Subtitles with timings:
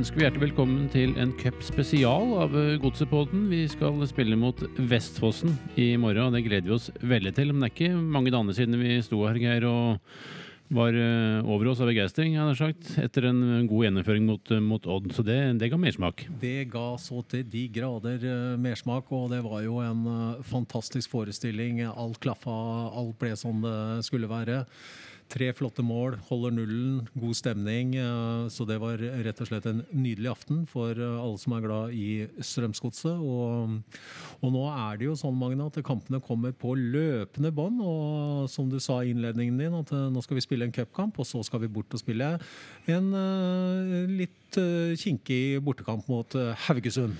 [0.00, 3.42] Ønsker vi hjertelig velkommen til en cupspesial av eh, Godsepodden.
[3.50, 4.56] Vi skal spille mot
[4.88, 7.50] Vestfossen i morgen, og det gleder vi oss veldig til.
[7.52, 11.68] Men det er ikke mange dager siden vi sto her, Geir, og var eh, over
[11.68, 15.10] oss av begeistring, etter en god gjennomføring mot, eh, mot Odd.
[15.12, 16.24] Så det, det ga mersmak.
[16.40, 18.24] Det ga så til de grader
[18.56, 20.08] mersmak, og det var jo en
[20.48, 21.84] fantastisk forestilling.
[21.90, 22.56] Alt klaffa,
[22.88, 24.62] alt ble som det skulle være.
[25.30, 27.92] Tre flotte mål, holder nullen, god stemning.
[27.94, 31.62] uh, Så det var rett og slett en nydelig aften for uh, alle som er
[31.62, 32.08] glad i
[32.42, 33.14] Strømsgodset.
[33.14, 33.76] Og,
[34.40, 37.78] og nå er det jo sånn, Magne, at kampene kommer på løpende bånd.
[37.78, 41.22] Og som du sa i innledningen din, at uh, nå skal vi spille en cupkamp,
[41.22, 42.32] og så skal vi bort og spille
[42.90, 43.14] en
[44.10, 44.58] litt
[44.98, 46.34] kinkig bortekamp mot
[46.66, 47.14] Haugesund.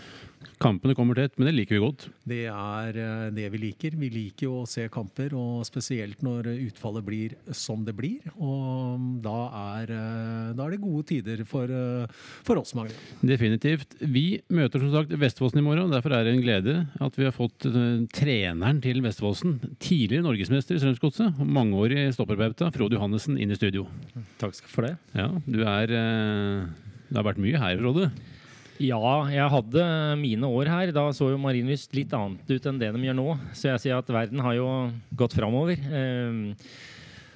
[0.60, 2.06] Kampene kommer tett, men det liker vi godt.
[2.28, 3.96] Det er uh, det vi liker.
[4.00, 8.26] Vi liker jo å se kamper, og spesielt når utfallet blir som det blir.
[8.36, 9.38] Og da
[9.76, 12.96] er, uh, da er det gode tider for, uh, for oss, Magne.
[13.24, 13.98] Definitivt.
[14.00, 15.92] Vi møter som sagt Vestfossen i morgen.
[15.92, 20.76] Derfor er det en glede at vi har fått eh, treneren til Vestfossen, tidligere norgesmester
[20.76, 23.86] i Strømsgodset, mangeårig stopperbauta, Frode Johannessen, inn i studio.
[24.40, 24.96] Takk for det.
[25.16, 26.68] Ja, du er eh,
[27.10, 28.10] Det har vært mye her, Frode.
[28.80, 29.82] Ja, jeg hadde
[30.20, 30.92] mine år her.
[30.96, 33.26] Da så jo Marienlyst litt annet ut enn det de gjør nå.
[33.52, 34.68] Så jeg sier at verden har jo
[35.20, 35.76] gått framover.
[35.76, 36.64] Eh,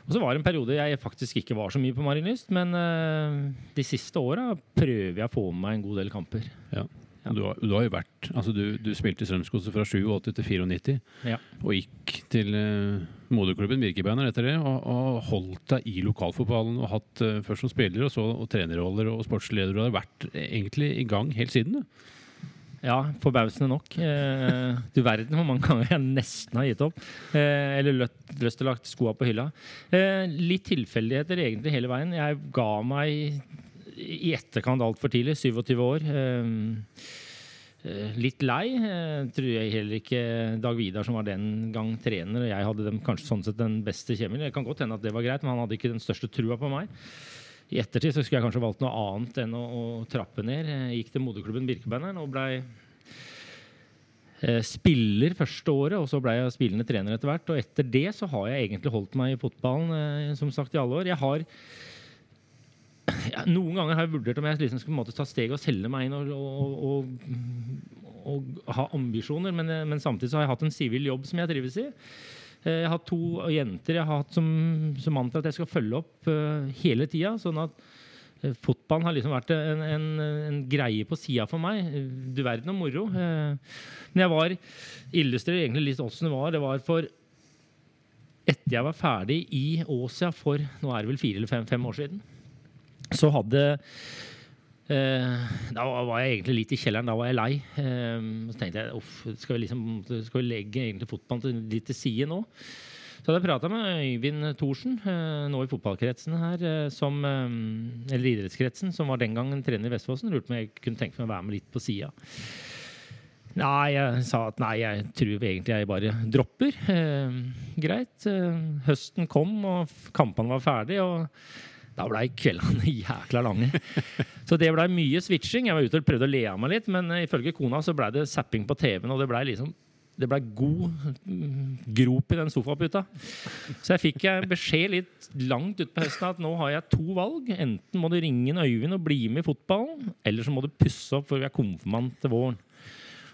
[0.05, 2.73] og så var det en periode jeg faktisk ikke var så mye på Marienlyst, men
[2.77, 3.37] eh,
[3.77, 6.49] de siste åra prøver jeg å få med meg en god del kamper.
[6.73, 6.85] Ja.
[7.33, 10.45] Du, har, du har jo vært altså du, du spilte i Strømsgodset fra 87 til
[10.45, 10.97] 94,
[11.31, 11.39] Ja.
[11.63, 16.91] og gikk til uh, moderklubben Birkebeiner etter det, og, og holdt deg i lokalfotballen og
[16.93, 19.73] hatt uh, først som spiller og så og trenerroller og sportsleder.
[19.73, 22.11] Du har vært egentlig i gang helt siden, du.
[22.85, 23.95] Ja, forbausende nok.
[23.97, 26.99] Eh, du verden hvor mange ganger jeg nesten har gitt opp.
[27.33, 29.47] Eh, eller løtt, lyst til å lagt skoa på hylla.
[29.89, 32.13] Eh, litt tilfeldigheter egentlig hele veien.
[32.13, 33.41] Jeg ga meg
[33.97, 36.05] i etterkant altfor tidlig, 27 år.
[36.13, 37.23] Eh, eh,
[38.17, 38.65] litt lei.
[38.79, 40.23] Eh, tror jeg heller ikke
[40.63, 43.83] Dag Vidar, som var den gang trener, og jeg hadde dem kanskje sånn sett den
[43.85, 44.47] beste kjemien.
[44.47, 46.57] Det kan godt hende at det var greit, men han hadde ikke den største trua
[46.61, 46.89] på meg.
[47.75, 50.69] I ettertid så skulle jeg kanskje valgt noe annet enn å, å trappe ned.
[50.69, 52.51] Jeg gikk til moderklubben Birkebeineren og blei
[54.45, 57.49] eh, spiller første året, og så blei jeg spillende trener etter hvert.
[57.53, 60.81] Og etter det så har jeg egentlig holdt meg i fotballen eh, som sagt i
[60.81, 61.13] alle år.
[61.13, 61.45] Jeg har
[63.33, 66.07] ja, Noen ganger har jeg vurdert om jeg liksom skulle ta steget og selge meg
[66.07, 70.65] inn og, og, og, og ha ambisjoner, men, eh, men samtidig så har jeg hatt
[70.69, 71.91] en sivil jobb som jeg trives i.
[72.65, 73.19] Eh, Jeg har to
[73.53, 74.47] jenter jeg har hatt som,
[75.01, 77.35] som mantra at jeg skal følge opp uh, hele tida.
[77.41, 80.07] Sånn at uh, fotballen har liksom vært en, en,
[80.49, 81.85] en greie på sida for meg.
[82.33, 83.05] Du verden om moro.
[83.13, 83.53] Uh,
[84.15, 84.57] Men jeg var
[85.13, 86.57] illustrerer egentlig litt åssen det var.
[86.57, 87.11] Det var for
[88.45, 91.87] etter jeg var ferdig i Åsia for nå er det vel fire eller fem, fem
[91.89, 92.19] år siden,
[93.13, 93.65] så hadde
[94.85, 97.09] Eh, da var jeg egentlig litt i kjelleren.
[97.09, 97.53] Da var jeg lei.
[97.81, 99.87] Eh, så tenkte jeg uff, skal vi, liksom,
[100.27, 102.43] skal vi legge egentlig fotballen litt til side nå?
[103.25, 108.93] Så hadde jeg prata med Øyvind Thorsen, eh, nå i fotballkretsen her, som, eller idrettskretsen,
[108.93, 110.29] som var den gangen trener i Vestfossen.
[110.29, 112.13] Lurte på om jeg kunne tenke meg å være med litt på sida.
[113.55, 116.77] Nei, jeg sa at nei, jeg tror egentlig jeg bare dropper.
[117.81, 118.27] Greit.
[118.85, 121.07] Høsten kom, og kampene var ferdige.
[121.07, 123.71] og da blei kveldene jækla lange.
[124.49, 125.71] Så det blei mye switching.
[125.71, 127.95] Jeg var ute og prøvde å le av meg litt, men eh, ifølge kona så
[127.97, 129.73] blei det zapping på TV-en, og det blei liksom
[130.15, 133.03] det ble god mm, grop i den sofaputa.
[133.83, 137.51] Så jeg fikk beskjed litt langt utpå høsten at nå har jeg to valg.
[137.51, 140.71] Enten må du ringe en Øyvind og bli med i fotballen, eller så må du
[140.71, 142.61] pusse opp for vi er konfirmant til våren.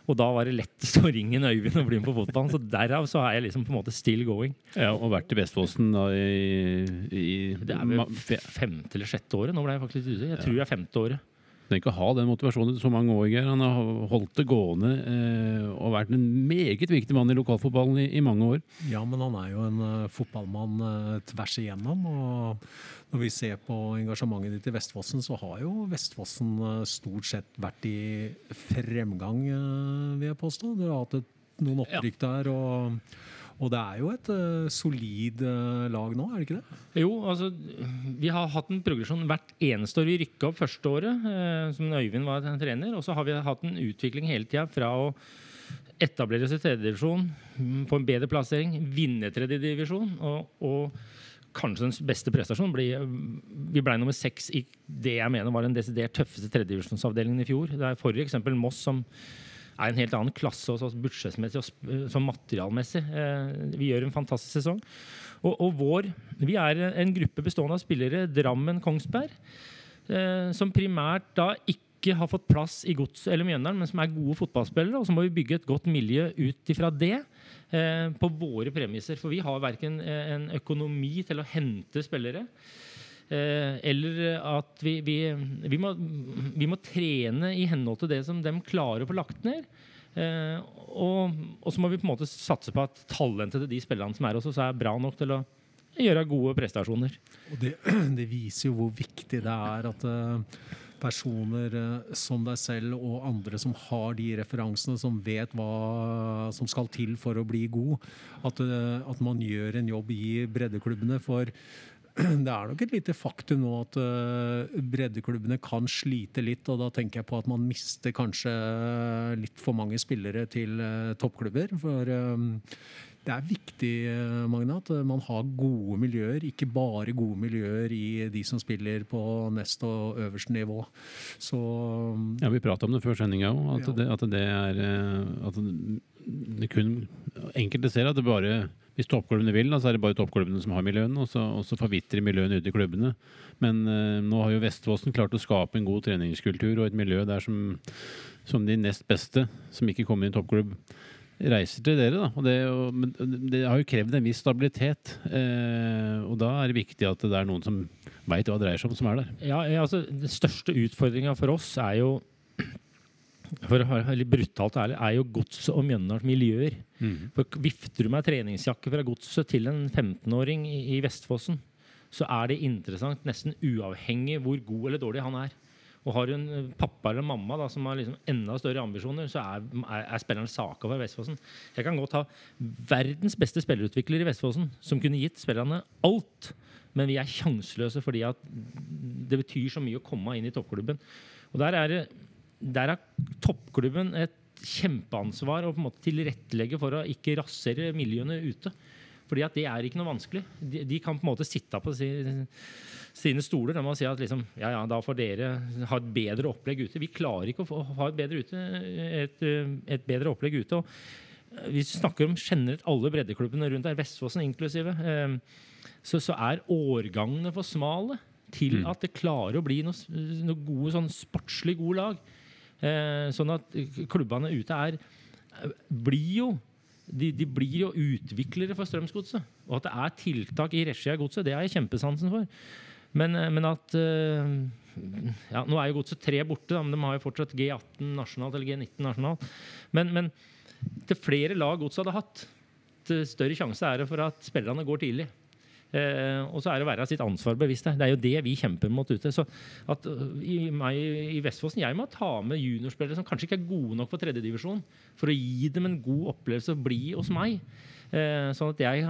[0.08, 2.52] Og da var det lettest å ringe en Øyvind og bli med på fotballen.
[2.52, 4.54] Så derav så er jeg liksom på en måte still going.
[4.74, 7.26] Ja, og vært i Vestfossen da i, i
[7.60, 8.04] Det er vel
[8.40, 9.56] femte eller sjette året.
[9.56, 10.30] Nå ble jeg faktisk ute.
[10.32, 11.26] Jeg tror det er femte året.
[11.70, 13.44] Trenger ikke å ha den motivasjonen i så mange år, Geir.
[13.46, 13.76] Han har
[14.10, 18.48] holdt det gående eh, og vært en meget viktig mann i lokalfotballen i, i mange
[18.56, 18.64] år.
[18.90, 22.02] Ja, men han er jo en uh, fotballmann uh, tvers igjennom.
[22.10, 22.66] Og
[23.14, 27.62] når vi ser på engasjementet ditt i Vestfossen, så har jo Vestfossen uh, stort sett
[27.62, 28.00] vært i
[28.66, 29.44] fremgang,
[30.18, 30.74] vil jeg påstå.
[30.74, 32.50] Du har hatt et, noen opprykk der.
[32.50, 32.98] og
[33.60, 36.78] og det er jo et uh, solid uh, lag nå, er det ikke det?
[37.02, 37.50] Jo, altså
[38.20, 40.08] Vi har hatt en progresjon hvert eneste år.
[40.08, 42.94] Vi rykka opp første året, uh, som Øyvind var trener.
[42.96, 45.10] Og så har vi hatt en utvikling hele tida fra å
[46.00, 47.26] etablere oss i tredjedivisjon,
[47.58, 50.96] mm, få en bedre plassering, vinne tredjedivisjon og, og
[51.56, 52.86] kanskje den beste prestasjonen Ble,
[53.74, 57.74] Vi ble nummer seks i det jeg mener var den desidert tøffeste tredjedivisjonsavdelingen i fjor.
[57.74, 59.02] Det er forrige eksempel Moss som
[59.80, 63.02] er en helt annen klasse også, budsjettmessig og sp- sånn materialmessig.
[63.10, 64.80] Eh, Vi gjør en fantastisk sesong.
[65.42, 69.30] Og, og vår Vi er en gruppe bestående av spillere Drammen, Kongsberg.
[70.10, 74.08] eh, som primært da ikke har fått plass i Gods eller Mjøndalen, men som er
[74.12, 74.96] gode fotballspillere.
[75.00, 77.22] Og så må vi bygge et godt miljø ut ifra det.
[77.72, 79.16] Eh, på våre premisser.
[79.20, 82.46] For vi har verken eh, en økonomi til å hente spillere.
[83.30, 85.16] Eh, eller at vi, vi,
[85.70, 89.46] vi, må, vi må trene i henhold til det som de klarer å få lagt
[89.46, 89.68] ned.
[90.18, 90.58] Eh,
[90.90, 94.18] og, og, så må vi på en måte satse på at talentet til de spillerne
[94.18, 95.40] som er hos oss, er bra nok til å
[95.94, 97.14] gjøre gode prestasjoner.
[97.52, 97.76] Og det,
[98.18, 100.64] det viser jo hvor viktig det er at uh,
[101.00, 101.76] personer
[102.18, 107.14] som deg selv og andre som har de referansene, som vet hva som skal til
[107.20, 108.02] for å bli god,
[108.42, 111.22] at, at man gjør en jobb i breddeklubbene.
[111.22, 111.54] For
[112.44, 116.66] det er nok et lite faktum nå at uh, breddeklubbene kan slite litt.
[116.72, 118.54] Og da tenker jeg på at man mister kanskje
[119.40, 121.76] litt for mange spillere til uh, toppklubber.
[121.80, 122.10] For
[123.20, 123.92] det er viktig
[124.48, 129.20] Magne, at man har gode miljøer, ikke bare gode miljøer i de som spiller på
[129.52, 130.80] nest og øverste nivå.
[131.36, 131.60] Så,
[132.40, 134.08] ja, Vi prata om det før sendinga òg, at, ja.
[134.16, 134.80] at, det er
[135.50, 135.60] at
[136.60, 136.94] det kun
[137.56, 138.54] Enkelte ser at det bare
[139.00, 141.24] hvis toppklubbene vil, da, så er det bare toppklubbene som har miljøene.
[141.24, 143.14] Og så, og så forvitrer miljøene ute i klubbene.
[143.64, 147.24] Men uh, nå har jo Vestfossen klart å skape en god treningskultur og et miljø
[147.28, 147.78] der som,
[148.48, 150.76] som de nest beste, som ikke kommer i en toppklubb,
[151.40, 152.20] reiser til dere.
[152.20, 152.28] Da.
[152.36, 153.04] Og det, og,
[153.48, 155.16] det, har jo krevd en viss stabilitet.
[155.24, 157.82] Uh, og da er det viktig at det er noen som
[158.30, 159.30] veit hva det dreier seg om, som er der.
[159.48, 162.18] Ja, altså, Den største utfordringa for oss er jo
[163.66, 166.76] for å være litt brutalt ærlig, er jo godset og Mjøndalens miljøer.
[167.00, 167.30] Mm.
[167.36, 171.58] For Vifter du med treningsjakke fra godset til en 15-åring i, i, Vestfossen,
[172.14, 175.56] så er det interessant nesten uavhengig hvor god eller dårlig han er.
[176.08, 179.28] Og har du en eh, pappa eller mamma da, som har liksom enda større ambisjoner,
[179.28, 181.36] så er, er, er spilleren saka for Vestfossen.
[181.76, 182.24] Jeg kan godt ha
[182.94, 186.52] verdens beste spillerutvikler i Vestfossen som kunne gitt spillerne alt,
[186.96, 188.40] men vi er sjanseløse fordi at
[189.30, 190.98] det betyr så mye å komme inn i toppklubben.
[191.52, 192.00] Og der er det
[192.60, 193.00] der har
[193.42, 198.72] toppklubben et kjempeansvar å på en måte tilrettelegge for å ikke rasere miljøene ute.
[199.30, 200.42] Fordi at det er ikke noe vanskelig.
[200.58, 202.08] De, de kan på en måte sitte på si,
[203.16, 205.50] sine stoler og si at liksom, ja, ja, da får dere
[205.86, 207.02] ha et bedre opplegg ute.
[207.02, 208.64] Vi klarer ikke å få, ha et bedre, ute,
[209.22, 209.44] et,
[209.86, 210.80] et bedre opplegg ute.
[210.82, 214.96] Og vi snakker om generelt alle breddeklubbene rundt der, Vestfossen inklusive.
[214.98, 215.38] Eh,
[216.02, 218.18] så, så er årgangene for smale
[218.50, 218.90] til mm.
[218.90, 219.94] at det klarer å bli noe,
[220.42, 222.20] noe gode, sånn sportslig gode lag.
[222.80, 223.78] Eh, sånn at
[224.08, 224.98] klubbene ute er
[225.90, 226.50] blir jo
[227.10, 229.42] de, de, blir jo utviklere for Strømsgodset.
[229.68, 232.46] Og at det er tiltak i regi av godset, det har jeg kjempesansen for.
[233.18, 234.52] Men, eh, men at eh,
[235.50, 238.56] ja, Nå er jo godset tre borte, da, men de har jo fortsatt G18 nasjonalt
[238.58, 239.44] eller G19 nasjonalt.
[239.96, 240.30] Men, men
[241.08, 242.46] til flere lag godset hadde hatt,
[243.10, 245.26] til større sjanse er det for at spillerne går tidlig.
[245.90, 247.88] Eh, og så er det å være sitt ansvar bevisst.
[247.98, 249.32] Det er jo det vi kjemper mot ute.
[249.34, 249.44] Så
[249.90, 250.98] at uh, i, meg,
[251.36, 254.82] i Vestfossen jeg må ta med juniorspillere som kanskje ikke er gode nok for tredjedivisjon,
[255.18, 257.58] for å gi dem en god opplevelse å bli hos meg.
[258.10, 259.08] Eh, sånn at jeg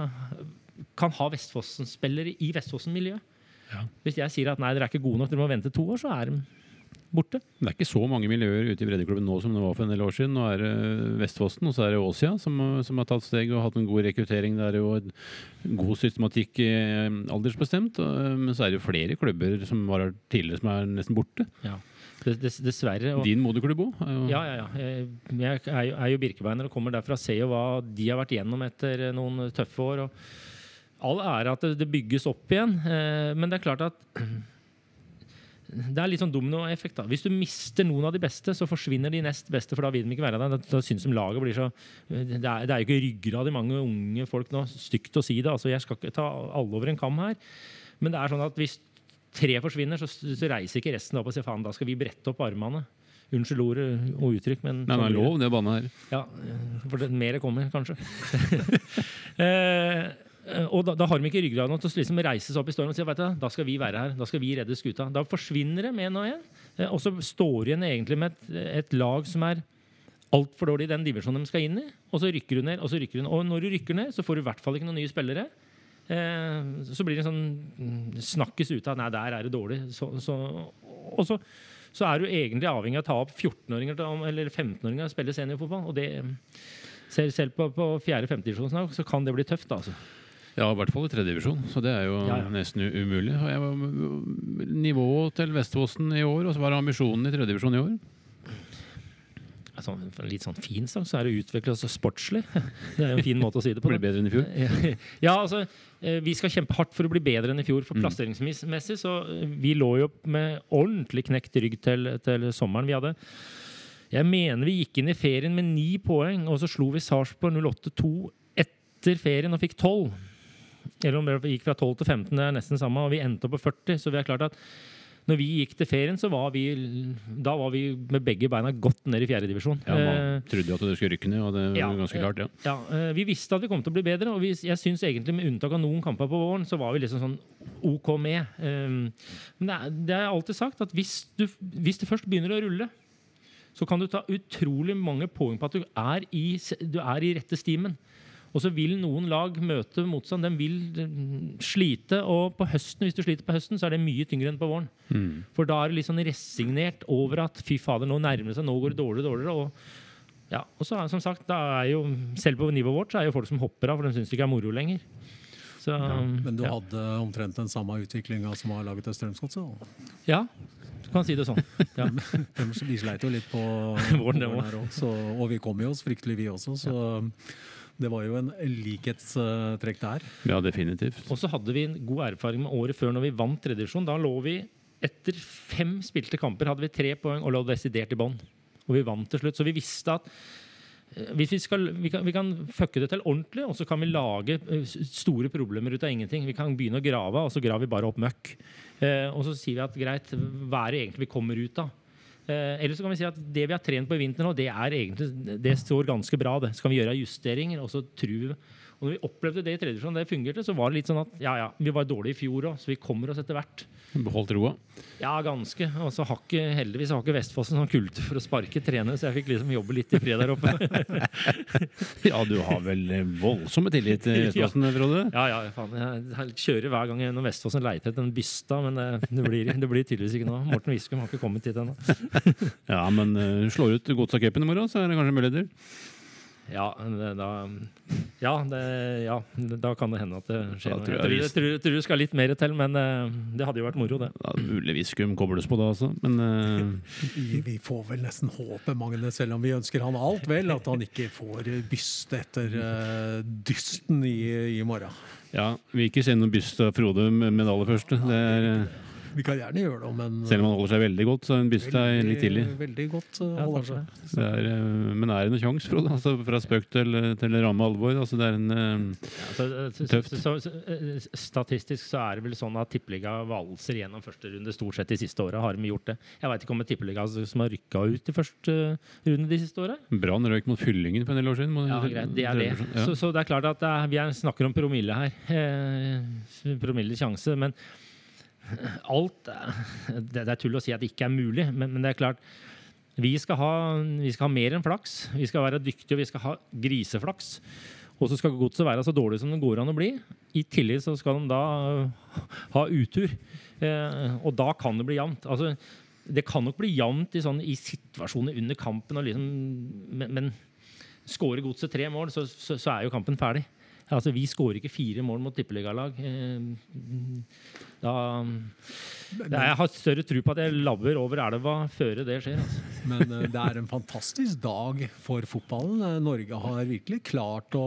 [0.97, 3.29] kan ha Vestfossen-spillere i Vestfossen-miljøet.
[3.71, 3.85] Ja.
[4.03, 6.01] Hvis jeg sier at nei, dere er ikke gode nok, dere må vente to år,
[6.01, 6.41] så er de
[7.15, 7.41] borte.
[7.59, 9.93] Det er ikke så mange miljøer ute i breddeklubben nå som det var for en
[9.93, 10.33] del år siden.
[10.37, 10.71] Nå er det
[11.21, 14.07] Vestfossen, og så er det Åsia som, som, har tatt steg og hatt en god
[14.07, 14.57] rekruttering.
[14.59, 18.01] Det er jo en god systematikk eh, aldersbestemt.
[18.01, 21.47] Men så er det jo flere klubber som var her tidligere som er nesten borte.
[21.65, 21.79] Ja.
[22.21, 23.15] Dessverre.
[23.17, 24.05] Og, Din moderklubb òg?
[24.29, 24.67] Ja, ja, ja.
[24.77, 27.17] Jeg er jo, er jo Birkebeiner og kommer derfra.
[27.17, 30.05] Ser jo hva de har vært gjennom etter noen tøffe år.
[30.05, 30.49] og
[31.01, 33.97] All ære at det bygges opp igjen, eh, men det er klart at
[35.71, 36.97] det er litt sånn dominoeffekt.
[36.99, 37.05] da.
[37.07, 40.05] Hvis du mister noen av de beste, så forsvinner de nest beste, for da vil
[40.05, 40.55] de ikke være der.
[40.55, 41.69] Da, da synes de laget blir så
[42.09, 44.65] Det er, det er jo ikke ryggrad i mange unge folk nå.
[44.69, 45.51] Stygt å si det.
[45.51, 47.37] altså Jeg skal ikke ta alle over en kam her.
[48.01, 48.79] Men det er sånn at hvis
[49.31, 52.33] tre forsvinner, så, så reiser ikke resten opp og sier faen, da skal vi brette
[52.33, 52.83] opp armene.
[53.31, 53.85] Unnskyld ordet
[54.17, 55.85] og uttrykk, men Nei, det er lov, det er banen her.
[56.11, 56.25] Ja,
[56.83, 57.95] for det, mer kommer, kanskje.
[59.41, 60.09] Eh,
[60.73, 62.95] og da, da, har de ikke ryggrad til å liksom reise seg opp i stormen
[62.95, 64.15] og si at da skal vi være her.
[64.17, 65.05] Da skal vi redde skuta.
[65.13, 66.45] Da forsvinner det med en og en.
[66.77, 69.61] Eh, og så står de igjen egentlig med et, et lag som er
[70.35, 71.87] altfor dårlig i den divisjonen de skal inn i.
[72.11, 73.33] Og så rykker du ned, og så rykker du ned.
[73.33, 75.49] Og når du rykker ned, så får du i hvert fall ikke noen nye spillere.
[76.11, 77.43] Eh, så blir det sånn
[77.77, 79.83] mm, snakkes ut av nei, der er det dårlig.
[79.95, 80.37] Så, så,
[80.81, 81.37] og så,
[81.91, 85.85] så, er du egentlig avhengig av å ta opp 14-åringer eller 15-åringer og spille seniorfotball.
[85.91, 86.07] Og det,
[87.11, 88.47] selv på, på 4.-5.
[88.47, 89.69] divisjon så kan det bli tøft.
[89.75, 89.93] altså.
[90.61, 92.49] Ja, i hvert fall i tredjedivisjon, så det er jo ja, ja.
[92.53, 93.33] nesten umulig.
[94.69, 97.93] Nivået til Vestfossen i år, og så var det ambisjonen i tredjedivisjon i år?
[99.81, 102.43] Sånn, litt sånn fin sang, så er det utvikle oss sportslig.
[102.99, 103.89] Det er jo en fin måte å si det på.
[103.89, 104.45] Blir bedre enn i fjor.
[105.25, 105.63] Ja, altså,
[106.05, 107.81] eh, vi skal kjempe hardt for å bli bedre enn i fjor.
[107.87, 108.03] For Mm.
[108.05, 112.85] plasseringsmessig så eh, vi lå jo opp med ordentlig knekt rygg til, til sommeren.
[112.91, 113.15] Vi hadde
[114.11, 117.57] Jeg mener vi gikk inn i ferien med ni poeng, og så slo vi Sarpsborg
[117.57, 118.11] 08-2
[118.61, 120.11] etter ferien og fikk 12.
[121.03, 123.47] Eller om det gikk fra 12 til 15, det er nesten samme, og vi endte
[123.47, 123.99] opp på 40.
[124.01, 124.57] Så vi er klart at
[125.29, 126.63] når vi gikk til ferien, så var vi
[127.45, 129.83] Da var vi med begge beina godt ned i fjerdedivisjon.
[129.85, 132.41] Ja, man trodde jo at det skulle rykke ned, og det var ja, ganske klart,
[132.41, 132.47] ja.
[132.65, 135.03] Ja, eh, Vi visste at vi kom til å bli bedre, og vi, jeg synes
[135.05, 137.37] egentlig med unntak av noen kamper på våren, så var vi liksom sånn
[137.85, 138.57] OK med.
[138.61, 142.61] Men det er, det er alltid sagt at hvis du, hvis det først begynner å
[142.65, 142.89] rulle,
[143.77, 147.35] så kan du ta utrolig mange poeng på at du er i, du er i
[147.37, 147.93] rette stimen.
[148.51, 150.43] Og så vil noen lag møte motstand.
[150.43, 152.19] De vil mm, slite.
[152.27, 154.67] Og på høsten, hvis du sliter på høsten, så er det mye tyngre enn på
[154.67, 154.89] våren.
[155.07, 155.43] Mm.
[155.55, 158.67] For da er du litt sånn resignert over at fy fader, nå nærmer det seg,
[158.67, 159.55] nå går det dårligere og dårligere.
[159.63, 162.03] Og, ja, og så som sagt, da er jo,
[162.39, 164.35] selv på nivået vårt så er jo folk som hopper av, for de syns det
[164.35, 164.99] ikke er moro lenger.
[165.81, 166.75] Så, Men du ja.
[166.75, 169.87] hadde omtrent den samme utviklinga som har laget til Strømsgodset?
[170.27, 170.43] ja,
[171.01, 171.57] du kan si det sånn.
[171.97, 172.05] Ja.
[172.59, 173.61] De- sleit jo litt på
[174.21, 176.75] Våren, her også, og vi kom jo oss fryktelig, vi også.
[176.77, 176.93] Så
[178.01, 180.25] det var jo en likhetstrekk der.
[180.49, 181.23] ja, definitivt.
[181.29, 184.07] Og så hadde vi en god erfaring med året før når vi vant tredje divisjon.
[184.07, 184.55] Da lå vi
[185.01, 188.35] etter fem spilte kamper hadde vi tre poeng og lå desidert i bånn.
[188.87, 189.57] Og vi vant til slutt.
[189.57, 190.27] Så vi visste at
[191.15, 194.01] eh, hvis vi, skal, vi, kan, vi kan fucke det til ordentlig, og så kan
[194.01, 196.45] vi lage eh, store problemer ut av ingenting.
[196.49, 198.53] Vi kan begynne å grave, og så graver vi bare opp møkk.
[199.01, 200.35] Eh, og så sier vi at greit,
[200.69, 201.93] hva er det egentlig vi kommer ut av?
[202.51, 204.53] Eh, eller så kan vi si at det vi har trent på i vinter nå,
[204.57, 204.67] det
[204.99, 206.57] egentlig, det står ganske bra.
[206.63, 206.73] det.
[206.75, 208.55] Så kan vi gjøre justeringer, og så tror vi
[209.01, 211.23] og når vi opplevde det i tredje divisjon, det fungerte, så var det litt sånn
[211.23, 213.81] at ja, ja, vi var dårlige i fjor òg, så vi kommer oss etter hvert.
[214.13, 214.75] Beholdt roa.
[215.17, 215.87] Ja, ganske.
[216.05, 219.31] Og så har ikke, heldigvis har ikke Vestfossen sånn kultur for å sparke trenere, så
[219.31, 220.75] jeg fikk liksom jobbe litt i fred der oppe.
[222.29, 225.23] Ja, du har vel eh, voldsomme tillit til Vestfossen, Frode?
[225.33, 225.97] Ja, ja, faen.
[225.97, 230.05] Jeg kjører hver gang gjennom Vestfossen leiter etter en bysta, men det, blir, det blir
[230.05, 230.61] tydeligvis ikke noe.
[230.69, 231.97] Morten Viskum har ikke kommet hit ennå.
[232.91, 235.69] Ja, men uh, slår ut Godsa-cupen i morgen, så er det kanskje muligheter.
[236.71, 237.49] Ja, det, da,
[238.39, 238.81] ja, det,
[239.25, 239.37] ja,
[239.83, 241.05] da kan det hende at det skjer noe.
[241.05, 243.33] tror Jeg jeg tror, jeg tror, jeg tror det skal litt mer til, men eh,
[243.59, 244.31] det hadde jo vært moro, det.
[244.39, 246.11] Ja, muligvis Viskum kobles på da, altså.
[246.23, 247.19] Men uh...
[247.65, 251.03] Vi, får vel nesten håpe, Magne, selv om vi ønsker han alt vel, at han
[251.03, 255.11] ikke får byste etter uh, dysten i, i morgen.
[255.51, 258.19] ja, vi vil ikke se noen byst av Frode med det aller første.
[258.21, 258.69] Det er,
[259.35, 261.61] Vi kan gjerne gjøre det, men selv om han holder seg veldig godt, så er
[261.63, 262.63] en byst er litt tidlig.
[262.81, 264.35] Veldig godt eh, Ja, holder takk seg.
[264.35, 266.11] Det er, eh, men er det noen sjanse, Frode?
[266.17, 268.17] Altså, fra spøk til, til ramme alvor?
[268.23, 269.69] Altså, det er en eh, så-
[270.11, 270.35] Tøft.
[270.41, 274.75] Så, så, eh, statistisk så er det vel sånn at tippeliga valser gjennom første runde
[274.75, 275.61] stort sett de siste åra.
[275.63, 276.17] Har de gjort det?
[276.41, 278.77] Jeg veit ikke om en tippeliga som har rykka ut i første
[279.27, 279.97] runde de siste åra.
[280.11, 281.79] Brann røyk mot Fyllingen for en del år siden.
[281.87, 282.69] Ja, greit, det er det.
[282.95, 283.05] Ja.
[283.05, 285.35] Så, så det er klart at det er, vi er, snakker om promille her.
[285.51, 287.55] Eh, promille sjanse.
[287.59, 287.73] Men
[289.15, 289.49] alt
[290.33, 292.43] det, er tull å si at det ikke er mulig, men, men det er klart
[293.21, 293.71] vi skal, ha,
[294.21, 295.15] vi skal ha mer enn flaks.
[295.35, 296.53] Vi skal være dyktige, og vi skal ha
[296.83, 297.57] griseflaks.
[298.21, 300.13] Og så skal godset være så dårlig som det går an å bli.
[300.57, 301.61] I tillegg så skal de da
[302.75, 303.33] ha utur.
[303.83, 305.47] Eh, og da kan det bli jevnt.
[305.49, 305.73] Altså,
[306.23, 309.47] det kan nok bli jevnt i, sånn, i situasjoner under kampen, liksom,
[310.21, 310.51] men, men
[311.27, 313.65] skårer godset tre mål, så, så, så er jo kampen ferdig.
[314.11, 316.17] Altså, vi skårer ikke fire mål mot tippeligalag.
[316.19, 316.59] Eh,
[318.01, 318.13] Da,
[319.37, 322.57] Jeg har større tro på at jeg labber over elva før det skjer.
[322.59, 322.81] Altså.
[323.11, 326.01] Men eh, det er en fantastisk dag for fotballen.
[326.07, 327.85] Eh, Norge har virkelig klart å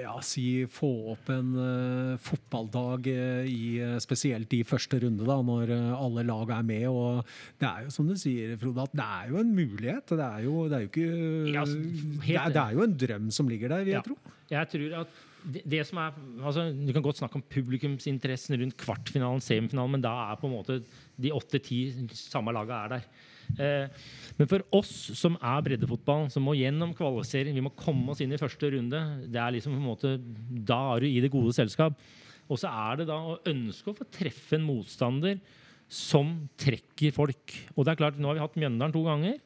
[0.00, 5.36] ja, si, få opp en uh, fotballdag uh, i eh, spesielt i første runde, da,
[5.46, 6.84] når uh, alle lag er med.
[6.90, 7.22] Og
[7.60, 10.12] det er jo som du sier, Frode, at det er jo en mulighet.
[10.12, 11.08] Det er jo, det er jo ikke
[11.54, 14.02] Ja, altså, det, er, det er jo en drøm som ligger der, vil Ja.
[14.02, 14.36] jeg tro.
[14.50, 18.76] Jeg tror at det, det som er, altså, Du kan godt snakke om publikumsinteressen rundt
[18.80, 20.80] kvartfinalen, semifinalen, men da er på en måte
[21.20, 21.80] de åtte-ti
[22.12, 23.06] samme laga er der.
[23.58, 24.06] Eh,
[24.38, 28.32] men for oss som er breddefotballen, som må gjennom kvalifisering, vi må komme oss inn
[28.34, 30.14] i første runde, det er liksom på en måte,
[30.68, 31.98] da er du i det gode selskap.
[32.50, 35.38] Og så er det da å ønske å få treffe en motstander
[35.90, 37.54] som trekker folk.
[37.76, 39.38] Og det er klart, Nå har vi hatt Mjøndalen to ganger.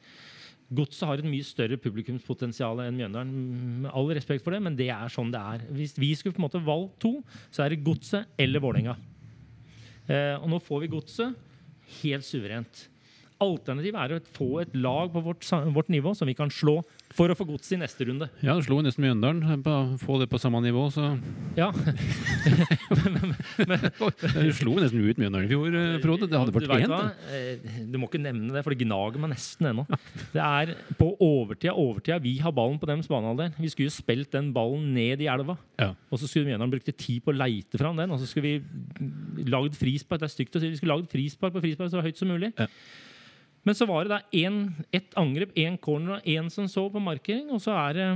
[0.75, 3.33] Godset har et mye større publikumspotensial enn Mjøndalen.
[3.85, 5.65] Med all respekt for det, men det er sånn det er.
[5.73, 7.19] Hvis vi skulle på en måte valgt to,
[7.53, 8.95] så er det Godset eller Vålerenga.
[10.05, 11.37] Eh, og nå får vi Godset
[12.01, 12.87] helt suverent.
[13.43, 15.43] Alternativet er å få et lag på vårt,
[15.75, 16.77] vårt nivå som vi kan slå
[17.15, 18.29] for å få gods i neste runde.
[18.43, 19.61] Ja, slo nesten Mjøndalen.
[20.01, 21.13] Få det på samme nivå, så
[21.59, 21.69] Ja,
[24.39, 26.27] Du slo nesten ut Mjøndalen i fjor, eh, Frode.
[26.31, 27.21] Det hadde vært pent.
[27.31, 29.85] Eh, Du må ikke nevne det, for det gnager meg nesten ennå.
[30.33, 32.19] Det er på overtida, overtida.
[32.23, 33.53] Vi har ballen på deres banehalvdel.
[33.59, 35.57] Vi skulle jo spilt den ballen ned i elva.
[35.79, 35.91] Ja.
[36.11, 38.11] Og så skulle Mjøndalen brukt tid på å leite fram den.
[38.15, 40.19] Og så skulle vi lagd frispark.
[40.23, 40.71] Det er stygt å si.
[40.73, 42.51] Vi skulle lagd frispark på frispark så høyt som mulig.
[42.59, 42.67] Ja.
[43.65, 44.19] Men så var det da
[44.93, 47.49] ett angrep, én corner og én som så på markering.
[47.51, 48.09] Og så er det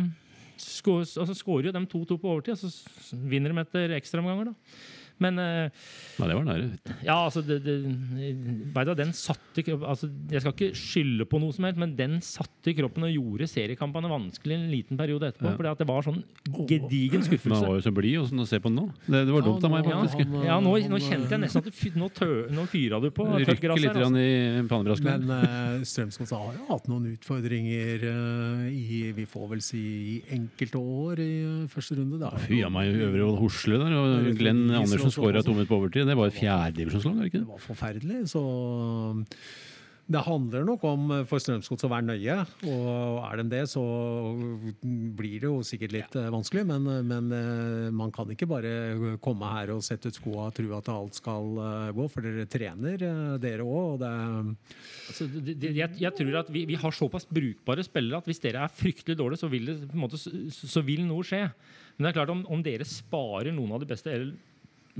[0.59, 4.51] skå- og så skårer jo de 2-2 på overtid, og så vinner de etter ekstraomganger,
[4.51, 4.53] da.
[5.19, 5.67] Men uh,
[6.19, 6.67] Nei, det var nære.
[7.03, 7.75] ja, altså det, det,
[8.75, 11.95] vet du, den satte kropp- altså, Jeg skal ikke skylde på noe som helst, men
[11.97, 15.51] den satte i kroppen og gjorde seriekampene vanskelig en liten periode etterpå.
[15.51, 15.57] Ja.
[15.59, 16.21] Fordi at det var sånn
[16.69, 18.87] gedigen Men han var jo så blid og sånn å se på nå.
[19.07, 21.69] Det, det var dumt av meg, Ja, han- Ja, nå, nå kjente jeg nesten at
[21.69, 24.01] det, nå, tø, nå fyra du på tørt Rykker litt her.
[24.07, 24.23] Altså.
[24.23, 25.27] i pannebrasken.
[25.27, 29.81] Men uh, Strømsgodset har jo hatt noen utfordringer uh, i vi får vel si
[30.15, 32.31] i enkelte år i uh, første runde.
[32.45, 33.95] Fy a meg, Øvre Hosle der.
[33.99, 36.07] Og Glenn Andersen skåra to minutter på overtid.
[36.09, 37.49] Det var et fjerdedivisjonslag, ikke Det det?
[37.53, 38.21] var forferdelig.
[38.31, 38.43] Så
[40.09, 42.37] det handler nok om eh, for Strømsgods å være nøye.
[42.65, 43.83] Og er de det, så
[44.81, 46.31] blir det jo sikkert litt ja.
[46.33, 46.63] vanskelig.
[46.65, 48.71] Men, men eh, man kan ikke bare
[49.21, 51.61] komme her og sette ut skoa og tro at alt skal
[51.93, 52.07] gå.
[52.09, 53.05] For dere trener,
[53.41, 53.99] dere òg.
[53.99, 54.13] Og det
[55.09, 58.73] Altså, jeg, jeg tror at vi, vi har såpass brukbare spillere at hvis dere er
[58.73, 61.45] fryktelig dårlige, så vil, det, på en måte, så, så vil noe skje.
[61.97, 64.33] Men det er klart om, om dere sparer noen av de beste eller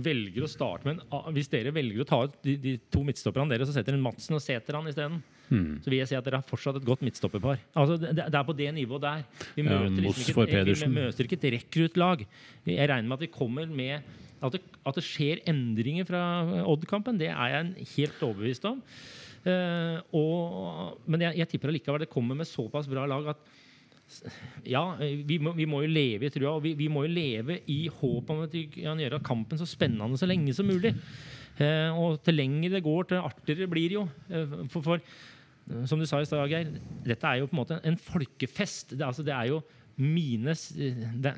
[0.06, 3.50] velger å starte med en, Hvis dere velger å ta ut de, de to midtstopperne
[3.54, 5.80] deres så setter dere Madsen og Sæter han isteden, Mm.
[5.82, 7.58] så vil jeg si at dere har fortsatt et godt midtstopperpar.
[7.74, 9.24] Altså, det, det er på det nivået der.
[9.56, 12.22] Vi møter, ja, liksom ikke, et- vi møter ikke et rekruttlag.
[12.70, 14.04] Jeg regner med at vi kommer med
[14.46, 16.22] at det, at det skjer endringer fra
[16.70, 17.18] Odd-kampen.
[17.18, 18.84] Det er jeg helt overbevist om.
[19.42, 23.38] Uh, og, men jeg, jeg tipper allikevel det kommer med såpass bra lag at
[24.66, 27.60] ja, vi må, vi må jo leve i trua, og vi, vi må jo leve
[27.70, 30.96] i håp om at vi kan gjøre kampen så spennende så lenge som mulig.
[31.60, 34.06] Eh, og til lenger det går, til artigere blir det jo.
[34.32, 36.72] Eh, for, for eh, som du sa i stad, Geir,
[37.06, 38.96] dette er jo på en måte en folkefest.
[38.96, 39.62] Det, altså, det er jo
[40.00, 40.54] mine
[41.20, 41.34] det,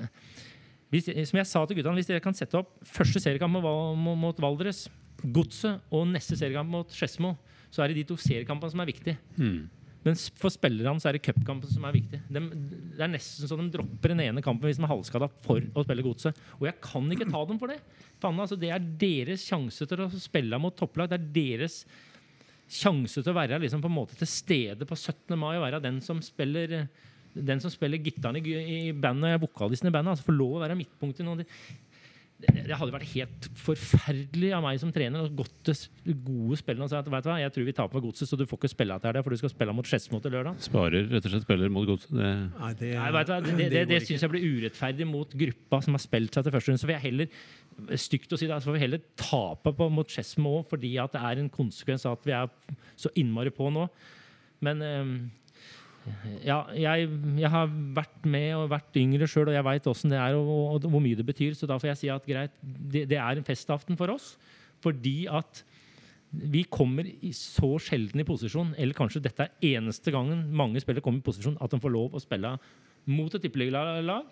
[0.91, 4.41] hvis, Som jeg sa til guttene, hvis dere kan sette opp første seriekamp mot, mot,
[4.43, 4.85] Valdres,
[5.21, 7.33] Godset og neste seriekamp mot Skedsmo,
[7.71, 9.17] så er det de to seriekampene som er viktige.
[9.37, 9.69] Hmm.
[10.01, 12.19] Men for spillerne så er det cupkampen som er viktig.
[12.25, 12.41] De,
[12.97, 15.83] det er nesten så de dropper den ene kampen hvis de er halvskada for å
[15.85, 16.39] spille godset.
[16.57, 17.77] Og jeg kan ikke ta dem for det.
[18.21, 21.11] Faen, altså, det er deres sjanse til å spille mot topplag.
[21.11, 21.83] Det er deres
[22.71, 25.37] sjanse til å være liksom, på en måte til stede på 17.
[25.37, 26.87] mai og være den som spiller
[27.31, 30.75] den som spiller gitaren i, i bandet, vokalisten i bandet, altså får lov å være
[30.75, 31.45] midtpunkt i noe.
[32.41, 36.91] Det, hadde vært helt forferdelig av meg som trener og gått til gode spillere og
[36.91, 38.71] sagt at vet du hva, jeg tror vi taper med godset, så du får ikke
[38.71, 40.61] spille etter det, for du skal spille mot Skedsmo til lørdag.
[40.65, 42.13] Sparer rett og slett spiller mot godset.
[42.15, 45.09] Det Nei, det, Nei, vet du, hva, det, det, det, det syns jeg blir urettferdig
[45.09, 46.83] mot gruppa som har spilt seg til første runde.
[46.83, 50.15] Så vil jeg heller stygt å si det, så får vi heller tape på, mot
[50.15, 53.69] Skedsmo òg, fordi at det er en konsekvens av at vi er så innmari på
[53.73, 53.85] nå.
[54.65, 55.13] Men eh,
[56.41, 60.19] ja, jeg, jeg har vært med og vært yngre sjøl, og jeg veit åssen det
[60.21, 61.53] er og, og, hvor mye det betyr.
[61.57, 64.33] Så da får jeg si at greit, det, det er en festaften for oss.
[64.81, 65.63] Fordi at
[66.31, 71.03] vi kommer i så sjelden i posisjon, eller kanskje dette er eneste gangen mange spillere
[71.03, 72.55] kommer i posisjon, at de får lov å spille
[73.11, 74.29] mot et tippeligalag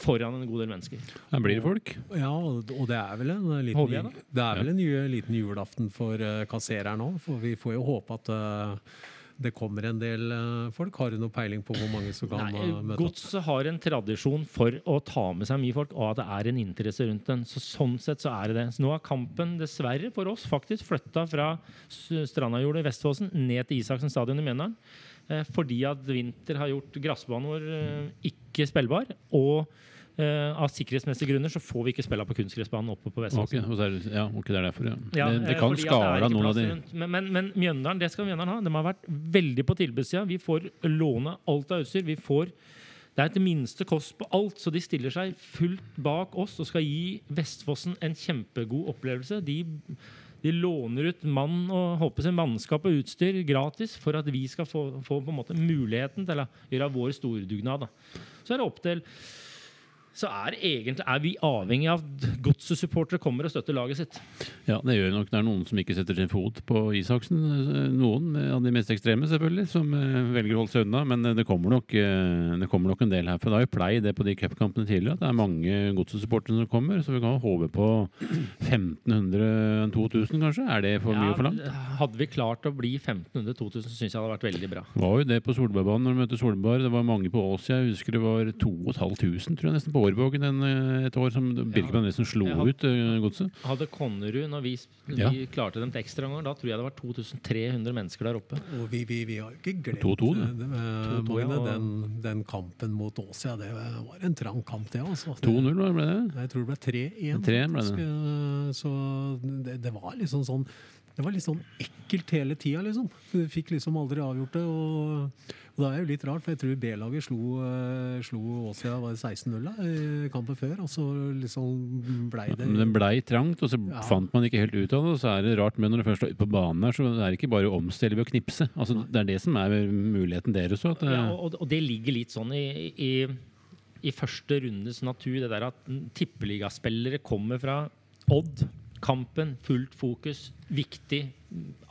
[0.00, 1.00] foran en god del mennesker.
[1.30, 1.92] Her blir det folk.
[2.16, 5.36] Ja, og og det er vel en liten, Håper jeg det er vel en liten
[5.36, 7.18] julaften for uh, kassereren òg.
[7.24, 9.00] For vi får jo håpe at eh,
[9.40, 10.96] det kommer en del eh, folk.
[11.00, 13.02] Har du noe peiling på hvor mange som kan Nei, eh, møte opp?
[13.06, 16.50] Godset har en tradisjon for å ta med seg mye folk, og at det er
[16.50, 17.44] en interesse rundt den.
[17.48, 18.66] Så Sånn sett så er det det.
[18.76, 21.52] Så nå har kampen dessverre for oss faktisk flytta fra
[21.88, 24.76] Strandajordet i Vestfossen ned til Isaksen stadion i Mjøndalen.
[25.30, 27.70] Eh, fordi at vinter har gjort gressbanen vår
[28.32, 29.14] ikke spillbar.
[29.36, 29.70] Og
[30.56, 33.68] av sikkerhetsmessige grunner så får vi ikke spille på kunstgressbanen oppe på Vestlandet.
[33.80, 34.96] Det, ja, ok, det er derfor, ja.
[35.16, 36.66] Ja, det, det eh, kan skade noen av de.
[36.92, 38.60] Men, men, men Mjøndalen, det skal Mjøndalen ha.
[38.66, 40.26] De har vært veldig på tilbudssida.
[40.28, 42.06] Vi får låne alt av utstyr.
[42.06, 42.52] Vi får
[43.16, 46.68] det er et minste kost på alt, så de stiller seg fullt bak oss og
[46.68, 49.40] skal gi Vestfossen en kjempegod opplevelse.
[49.44, 49.58] De,
[50.44, 54.68] de låner ut mann og håper seg mannskap og utstyr gratis for at vi skal
[54.68, 57.88] få, få på en måte muligheten til å gjøre vår stordugnad.
[58.44, 59.02] Så er det opp til
[60.10, 64.18] så er, egentlig, er vi avhengig av at godset-supportere kommer og støtter laget sitt.
[64.66, 67.38] Ja, det gjør nok det er noen som ikke setter sin fot på isaksen.
[67.94, 71.04] Noen av de mest ekstreme, selvfølgelig, som eh, velger å holde seg unna.
[71.08, 73.38] Men eh, det kommer nok, eh, det kommer nok en del her.
[73.38, 76.58] For det har jo pleid det på de cupkampene tidligere at det er mange godset-supportere
[76.58, 77.04] som kommer.
[77.06, 77.88] Så vi kan håpe på
[78.66, 80.66] 1500-2000, kanskje.
[80.66, 81.62] Er det for mye for langt?
[82.02, 84.84] Hadde vi klart å bli 1500-2000, syns jeg hadde vært veldig bra.
[84.90, 86.84] Det var jo det på Solbergbanen når vi møtte Solberg.
[86.84, 87.80] Det var mange på Åsia.
[87.80, 90.60] Jeg husker det var 2500, tror jeg, nesten på Årvågen en,
[91.06, 93.50] et år, som Birkemann Nilsen slo hadde- ut uh, godset.
[93.64, 94.72] Hadde Konnerud, når vi,
[95.10, 95.30] vi Ja.
[95.52, 98.60] klarte dem til ekstraomganger, da tror jeg det var 2300 mennesker der oppe.
[98.80, 100.48] Og vi, vi, vi har jo ikke glemt 2-2 det.
[100.60, 103.56] det, med, 2-2, ja, og- den, den kampen mot Åsia.
[103.60, 105.00] Det var en trang kamp, det.
[105.04, 105.36] Altså.
[105.42, 106.34] 2-0, ble det?
[106.40, 107.44] Jeg tror det ble 3-1.
[107.44, 107.68] 3-1 ble det.
[107.74, 107.98] faktisk.
[108.00, 108.90] Eh, Så
[109.66, 110.64] det, det var liksom sånn
[111.16, 113.08] Det var litt sånn ekkelt hele tida, liksom.
[113.32, 114.62] Du fikk liksom aldri avgjort det.
[114.62, 118.94] Og, og det er jo litt rart, for jeg tror B-laget slo, uh, slo Åsia
[119.02, 121.04] var det 16-0 da, i kampen før, og så
[121.40, 124.00] liksom blei det Men den blei trangt, og så Ja.
[124.06, 125.12] fant man ikke helt ut av det.
[125.16, 127.10] Og så er det rart, men når du først er ute på banen her, så
[127.10, 128.70] er det ikke bare å omstille ved å knipse.
[128.76, 131.02] Altså, det er det som er muligheten deres òg.
[131.04, 132.64] Ja, og, og det ligger litt sånn i,
[132.96, 133.12] i,
[134.06, 137.82] i første rundes natur, det der at tippeligaspillere kommer fra
[138.30, 138.62] Odd.
[139.00, 141.22] Kampen, fullt fokus, viktig,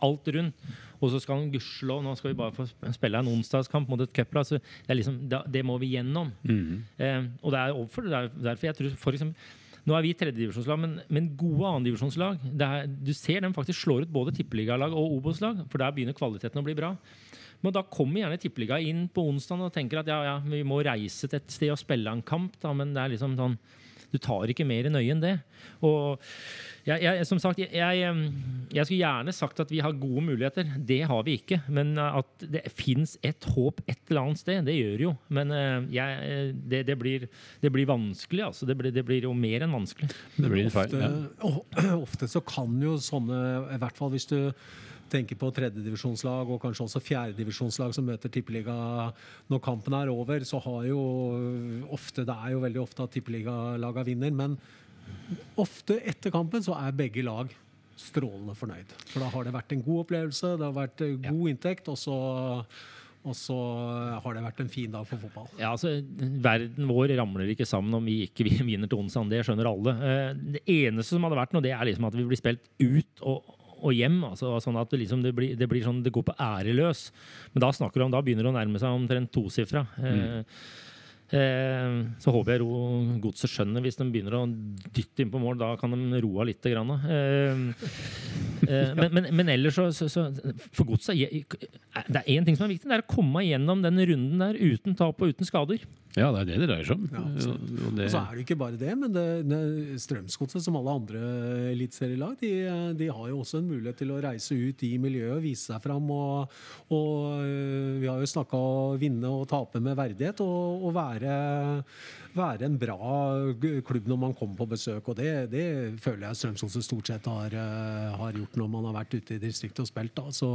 [0.05, 0.69] alt rundt.
[0.99, 4.11] Og så skal han gudskjelov Nå skal vi bare få spille en onsdagskamp mot et
[4.13, 4.43] cuplag.
[4.43, 6.31] Altså, Det, liksom, det, det må vi gjennom.
[6.43, 6.83] Mhm.
[6.99, 9.55] Eh, og det er overfor det er derfor jeg tror for eksempel,
[9.87, 12.41] Nå er vi tredjedivisjonslag, men, men gode andredivisjonslag
[13.01, 16.65] Du ser dem faktisk slår ut både tippeligalag og Obos-lag, for der begynner kvaliteten å
[16.65, 16.91] bli bra.
[17.63, 20.79] Men da kommer gjerne tippeliga inn på onsdag og tenker at ja, ja, vi må
[20.85, 23.57] reise til et sted og spille en kamp, da, men det er liksom sånn
[24.11, 25.35] du tar ikke mer nøye enn det.
[25.85, 26.19] Og
[26.87, 30.67] jeg, jeg, som sagt, jeg, jeg, skulle gjerne sagt at vi har gode muligheter.
[30.89, 31.61] Det har vi ikke.
[31.69, 35.13] Men at det fins et håp et eller annet sted, det gjør jo.
[35.35, 37.27] Men eh, jeg, det, det, blir,
[37.61, 38.69] det blir vanskelig, altså.
[38.69, 40.09] Det blir, det blir jo mer enn vanskelig.
[40.37, 40.97] Det blir feil.
[40.97, 41.09] ofte,
[41.79, 41.95] Ja.
[42.05, 43.39] ofte så kan jo sånne,
[43.75, 44.39] i hvert fall hvis du
[45.11, 48.75] tenker på tredjedivisjonslag og kanskje også fjerdedivisjonslag som møter tippeliga
[49.51, 50.99] når kampen er over, så har jo
[51.95, 54.59] ofte Det er jo veldig ofte at tippeligalaga vinner, men
[55.59, 57.51] ofte etter kampen så er begge lag
[57.99, 58.93] strålende fornøyd.
[59.11, 61.97] For da har det vært en god opplevelse, det har vært god god inntekt, og
[61.99, 62.15] så,
[63.27, 63.57] og så
[64.23, 65.49] har det vært en fin dag for fotball.
[65.59, 65.91] Ja, altså,
[66.39, 69.27] Verden vår ramler ikke sammen om vi ikke vinner til onsdag.
[69.33, 69.95] Det skjønner alle.
[69.99, 73.25] Eh, Det eneste som hadde vært noe, det er liksom at vi blir spilt ut
[73.27, 74.19] og, og hjem.
[74.27, 77.09] altså sånn at Det, liksom, det, blir, det blir sånn, det går på æreløs.
[77.53, 79.85] Men da snakker du om, da begynner det å nærme seg omtrent tosifra.
[79.97, 80.19] Mm.
[80.19, 80.63] eh,
[81.29, 82.69] så håper jeg ro,
[83.21, 85.59] godset skjønner hvis de begynner å dytte inn på mål.
[85.61, 86.63] Da kan de roe av litt.
[86.69, 87.61] Grann, eh,
[88.65, 90.25] eh, men, men, men ellers så, så, så
[90.73, 92.89] For godset Det er én ting som er viktig.
[92.89, 95.85] Det er å komme gjennom den runden der uten tap og uten skader.
[96.17, 97.05] ja, det er det det dreier seg om.
[97.13, 99.61] Ja, så- Og det, Og så er det ikke bare det, men det, det,
[100.01, 101.19] Strømsgodset, som alle andre
[101.75, 102.51] eliteserielag, de,
[102.97, 106.09] de har jo også en mulighet til å reise ut i miljøet vise seg fram.
[106.09, 106.49] Og,
[106.89, 107.45] og
[108.09, 111.33] vi har jo snakka å vinne og tape med verdighet, og, og være,
[112.33, 112.97] være en bra
[113.85, 115.11] klubb når man kommer på besøk.
[115.11, 115.65] Og det, det
[116.01, 119.43] føler jeg Strømsgodset stort sett har, øh, har gjort når man har vært ute i
[119.43, 120.15] distriktet og spilt.
[120.17, 120.33] Da.
[120.33, 120.49] Så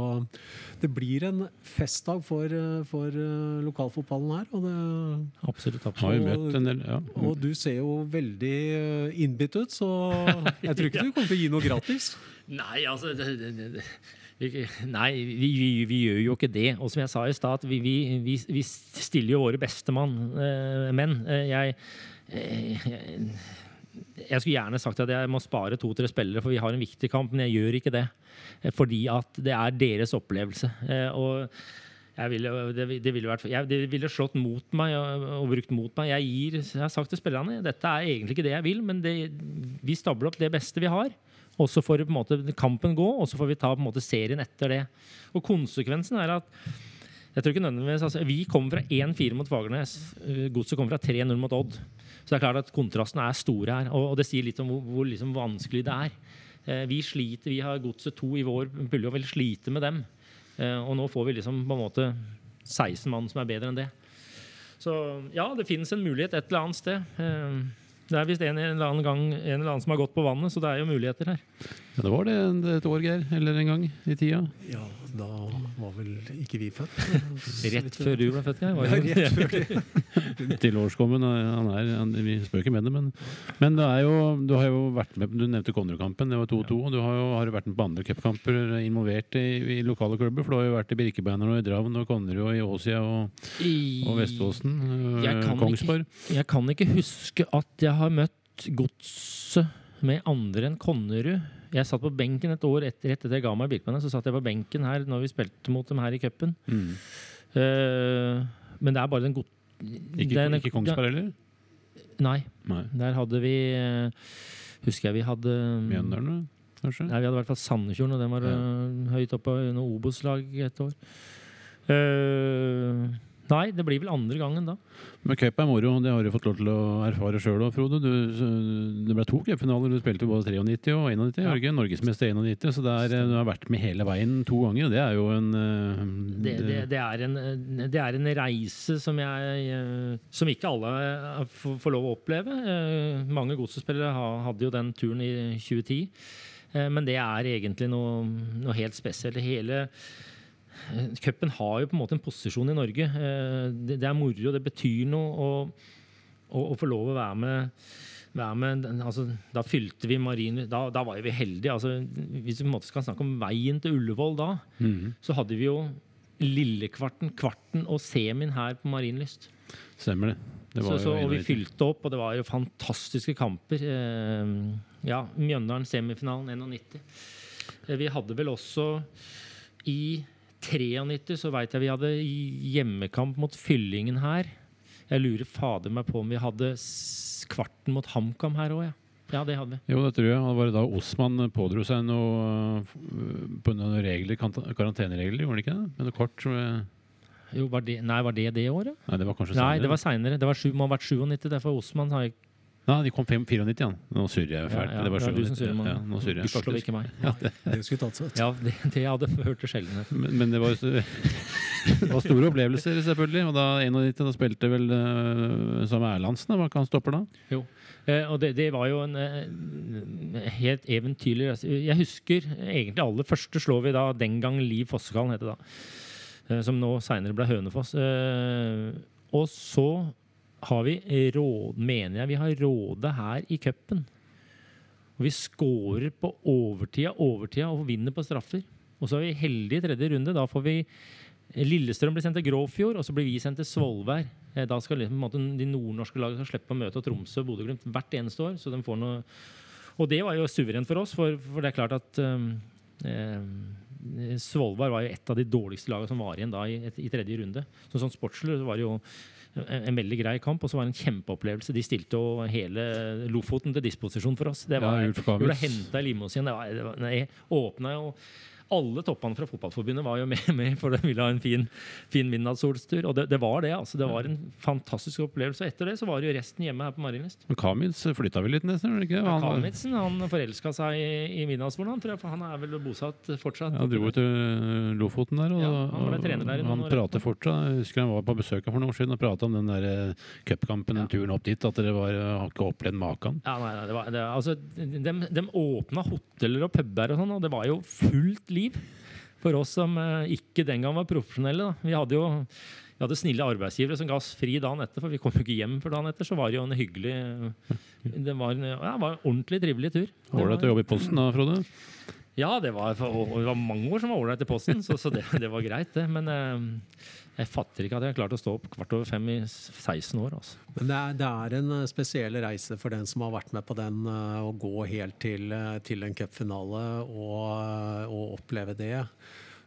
[0.81, 2.57] det blir en festdag for,
[2.89, 4.51] for øh, lokalfotballen her.
[4.51, 4.75] og det
[5.47, 5.87] Absolutt.
[5.87, 6.59] har absolutt.
[6.59, 6.99] en del ja.
[7.21, 9.87] og du ser jo veldig eh, innbitt ut, så
[10.65, 12.11] jeg tror ikke du kommer til å gi noe gratis.
[12.51, 13.87] Nei, altså det, det, det,
[14.35, 16.71] Nei, vi, vi, vi gjør jo ikke det.
[16.75, 17.79] Og som jeg sa i stad, vi,
[18.23, 21.21] vi, stiller jo våre beste mann, eh, menn.
[21.23, 21.77] Eh, jeg,
[22.35, 22.89] eh,
[24.25, 27.09] jeg skulle gjerne sagt at jeg må spare to-tre spillere, for vi har en viktig
[27.11, 28.05] kamp, men jeg gjør ikke det.
[28.61, 30.71] Eh, Fordi at det er deres opplevelse.
[30.83, 31.47] Eh, Og
[32.31, 35.95] ville, det, det, ville vært, jeg, det ville slått mot meg og, og brukt mot
[35.99, 36.11] meg.
[36.11, 38.99] Jeg, gir, jeg har sagt til spillerne dette er egentlig ikke det jeg vil, men
[39.03, 39.15] det,
[39.83, 41.15] vi stabler opp det beste vi har.
[41.55, 44.81] Og så får måte kampen gå, og så får vi ta måte serien etter det.
[45.35, 46.49] Og konsekvensen er at
[47.35, 50.15] jeg tror ikke nødvendigvis, altså, Vi kommer fra 1-4 mot Fagernes.
[50.23, 51.73] eh, Godset kommer fra 3-0 mot Odd.
[52.23, 53.89] Så det er klart at kontrastene er store her.
[53.91, 56.15] Og, og det sier litt om hvor, hvor liksom vanskelig det er.
[56.65, 59.99] Eh, vi sliter, vi har Godset 2 i vår pulje og vil slite med dem.
[60.57, 62.07] Eh, og nå får vi liksom på en måte
[62.63, 63.89] 16 mann som er bedre enn det.
[64.79, 64.93] Så
[65.35, 67.03] ja, det finnes en mulighet et eller annet sted.
[67.19, 67.59] Eh,
[68.09, 70.53] det er visst en eller annen gang en eller annen som har gått på vannet,
[70.53, 71.41] så det er jo muligheter her.
[71.95, 72.35] Ja, det var det
[72.75, 73.21] et år, Geir.
[73.31, 74.41] Eller en gang i tida.
[74.67, 74.81] Ja,
[75.15, 75.27] da
[75.79, 76.09] var vel
[76.41, 76.97] ikke vi født.
[77.71, 78.73] Rett før du ble født, Geir.
[78.75, 80.57] var Ja, rett før det.
[80.65, 81.23] Tilårskommen.
[81.23, 83.07] Han er, han, vi spør ikke med det, men,
[83.63, 86.79] men det er jo, du har jo vært med Du nevnte Konnerud-kampen, det var 2-2.
[86.81, 89.45] og Du har jo har vært med på andre cupkamper, involvert i,
[89.77, 90.43] i lokale klubber.
[90.43, 92.99] For du har jo vært i Birkebeiner og i Dravn og Konnerud og i Åsia
[92.99, 93.47] og,
[94.11, 94.75] og Veståsen.
[95.23, 99.67] Jeg øh, kan Jeg kan ikke huske at jeg har møtt Godset
[100.05, 101.41] med andre enn Konnerud.
[101.75, 104.23] Jeg satt på benken et år etter, rett etter jeg ga meg Birkmannen, Så satt
[104.29, 106.53] jeg på benken her når vi spilte mot dem her i cupen.
[106.69, 106.93] Mm.
[107.55, 108.45] Uh,
[108.79, 109.47] men det er bare den god...
[109.83, 111.31] Ikke, den- ikke Kongsberg heller?
[112.23, 112.37] Nei.
[112.71, 112.83] Nei.
[112.95, 114.07] Der hadde vi eh,
[114.85, 115.51] Husker jeg vi hadde
[115.83, 116.45] Mjøndalen,
[116.79, 117.09] kanskje?
[117.09, 118.53] Nei, Vi hadde i hvert fall Sandefjorden, og den var Ja.
[118.55, 120.93] eh, høyt oppe under Obos-lag et år.
[121.91, 123.01] Eh,
[123.51, 124.73] nei, det blir vel andre gangen da.
[125.25, 126.77] Men cup er moro, det har du fått lov til å
[127.07, 127.99] erfare sjøl òg, Frode.
[128.03, 128.11] Du,
[129.07, 129.93] det ble to cupfinaler.
[129.93, 131.41] Du spilte både 93 og 91.
[131.45, 131.55] Ja.
[131.57, 131.73] Ja.
[131.75, 134.87] Norgesmester 91, så det er, du har vært med hele veien to ganger.
[134.87, 136.03] og Det er jo en øh,
[136.45, 140.71] Det, det, det, er en, eh, det er en reise som jeg eh, Som ikke
[140.71, 142.59] alle eh, får, lov å oppleve.
[142.75, 144.13] Eh, Mange godsespillere
[144.45, 146.05] hadde jo den turen i 2010.
[146.75, 148.23] Eh, Men det er egentlig noe,
[148.61, 149.41] noe helt spesielt.
[149.41, 149.99] Hele eh,
[151.23, 153.07] Cupen har jo på en måte en posisjon i Norge.
[153.09, 155.49] Eh, Det, det er moro, det betyr noe
[156.49, 157.85] å, få lov å være med.
[158.35, 161.71] Være med altså, da fylte vi Marin Da, da var vi heldige.
[161.71, 161.93] Altså,
[162.43, 165.55] hvis vi på en måte skal snakke om veien til Ullevål da, mhm, så hadde
[165.55, 165.77] vi jo
[166.43, 169.47] lillekvarten, kvarten og semien her på Marienlyst.
[169.95, 170.37] Stemmer det.
[170.73, 173.79] det Så, var så, og vi fylte opp, og det var jo fantastiske kamper.
[173.79, 174.51] Eh,
[175.07, 176.99] ja, Mjøndalen semifinalen 91.
[177.87, 178.89] Eh, vi hadde vel også
[179.87, 180.25] i
[180.65, 182.11] 93 så veit jeg vi hadde
[182.75, 184.49] hjemmekamp mot Fyllingen her.
[185.11, 186.73] Jeg lurer fader meg på om vi hadde
[187.51, 188.93] kvarten mot HamKam her òg, ja.
[189.33, 189.93] Ja, det hadde vi.
[189.93, 190.37] Jo, det tror jeg.
[190.37, 192.83] Det var da Osman pådro seg noe
[193.65, 195.87] på noen regler, karanteneregler, gjorde han ikke det?
[195.97, 196.83] Med noe kort øh,
[197.57, 198.93] Jo, var det, nei, var det det året?
[199.09, 199.71] Nei, det var kanskje senere.
[199.71, 200.39] Nei, det var seinere.
[200.41, 201.49] Det var sju, må ha vært 97.
[201.55, 202.35] Derfor Osman har jeg
[202.85, 203.87] Nei, de kom 94, ja.
[204.13, 204.91] Nå surrer jeg fælt.
[204.91, 205.61] Ja, ja, det var det var du som 97.
[205.61, 205.87] surrer.
[205.89, 206.85] Ja, nå surrer jeg Gudskjelov faktisk.
[206.85, 207.07] ikke meg.
[207.65, 208.41] Det skulle tatt seg ut.
[208.41, 210.03] Ja, det, det hadde hørt det sjelden.
[210.11, 210.75] Men, men det var,
[212.03, 213.47] det var store opplevelser, selvfølgelig.
[213.49, 217.23] Og da 91, da spilte vel uh, som Erlandsen, da, var ikke han stopper da?
[218.05, 221.69] Eh, og det, det var jo en eh, helt eventyrlig reise.
[221.87, 225.57] Jeg husker egentlig aller første slår vi da den gang Liv Fossekallen het det da.
[226.51, 227.95] Eh, som nå seinere ble Hønefoss.
[227.97, 228.93] Eh,
[229.35, 229.89] og så
[230.65, 230.95] har vi
[231.35, 234.05] råd, mener jeg vi har rådet her i cupen.
[235.21, 238.63] Vi scorer på overtida, overtida og vinner på straffer.
[238.99, 240.33] Og så er vi heldige i tredje runde.
[240.35, 240.75] Da får vi
[241.55, 244.25] Lillestrøm blir sendt til Gråfjord, og så blir vi sendt til Svolvær.
[244.55, 248.17] Eh, Da skal liksom, måte, de nordnorske lagene slippe å møte Tromsø og Bodø-Glimt hvert
[248.17, 248.57] eneste år.
[248.59, 249.23] så de får noe
[249.97, 252.49] Og det var jo suverent for oss, for, for det er klart at um,
[253.05, 257.09] eh, Svolvær var jo et av de dårligste lagene som var igjen da i, i
[257.09, 257.63] tredje runde.
[257.93, 258.97] Så sånn sportslig var det jo
[259.55, 261.75] en, en veldig grei kamp, og så var det en kjempeopplevelse.
[261.75, 262.83] De stilte jo hele
[263.31, 264.65] Lofoten til disposisjon for oss.
[264.69, 266.49] Det var, Ja, vi ble henta i limousinen.
[266.49, 268.11] Det var, det var, åpna jo
[268.73, 271.67] alle toppene fra Fotballforbundet var jo med, med for de ville ha en fin,
[272.13, 273.05] fin midnattssolstur.
[273.05, 273.73] Og det, det var det.
[273.77, 273.99] altså.
[273.99, 275.63] Det var en fantastisk opplevelse.
[275.65, 277.45] Og etter det så var det jo resten hjemme her på Marienlyst.
[277.49, 278.95] Men Kamitz flytta vel litt nesten?
[279.05, 279.21] Ikke?
[279.21, 279.53] han ikke?
[279.59, 281.09] Kamitzen Han, forelska seg i,
[281.43, 283.77] i midnattssolen, han, tror jeg, for han er vel bosatt fortsatt.
[283.77, 287.69] han dro jo til Lofoten der, og, Ja, han ble trener der han prater fortsatt.
[287.69, 289.87] Jeg husker han var på besøk for noen år siden og prata om den der
[289.91, 291.61] eh, cupkampen, den turen opp dit.
[291.65, 293.39] At dere var, har ikke opplevd maken.
[293.45, 297.33] Ja, nei, nei, det var, det, altså, de, de åpna hoteller og puber og sånn,
[297.37, 298.64] og det var jo fullt liv
[299.43, 301.69] for oss som eh, ikke den gang var profesjonelle.
[301.69, 301.85] Da.
[301.85, 302.25] Vi hadde jo
[302.95, 305.57] vi hadde snille arbeidsgivere som ga oss fri dagen etter, for vi kom jo ikke
[305.57, 306.27] hjem før dagen etter.
[306.27, 307.15] Så var det jo en hyggelig
[308.05, 310.13] Det var en, ja, var en ordentlig trivelig tur.
[310.31, 311.59] Ålreit å jobbe i Posten da, Frode?
[312.39, 315.21] Ja, det var, det var mange år som var ålreit i posten, så, så det,
[315.39, 316.03] det var greit, det.
[316.11, 319.25] Men eh, jeg fatter ikke at jeg har klart å stå opp kvart over fem
[319.33, 320.37] i 16 år.
[320.37, 320.59] Altså.
[320.77, 323.65] Men det er, det er en eh, spesiell reise for den som har vært med
[323.67, 327.49] på den, eh, å gå helt til, eh, til en cupfinale og,
[328.07, 329.01] og oppleve det.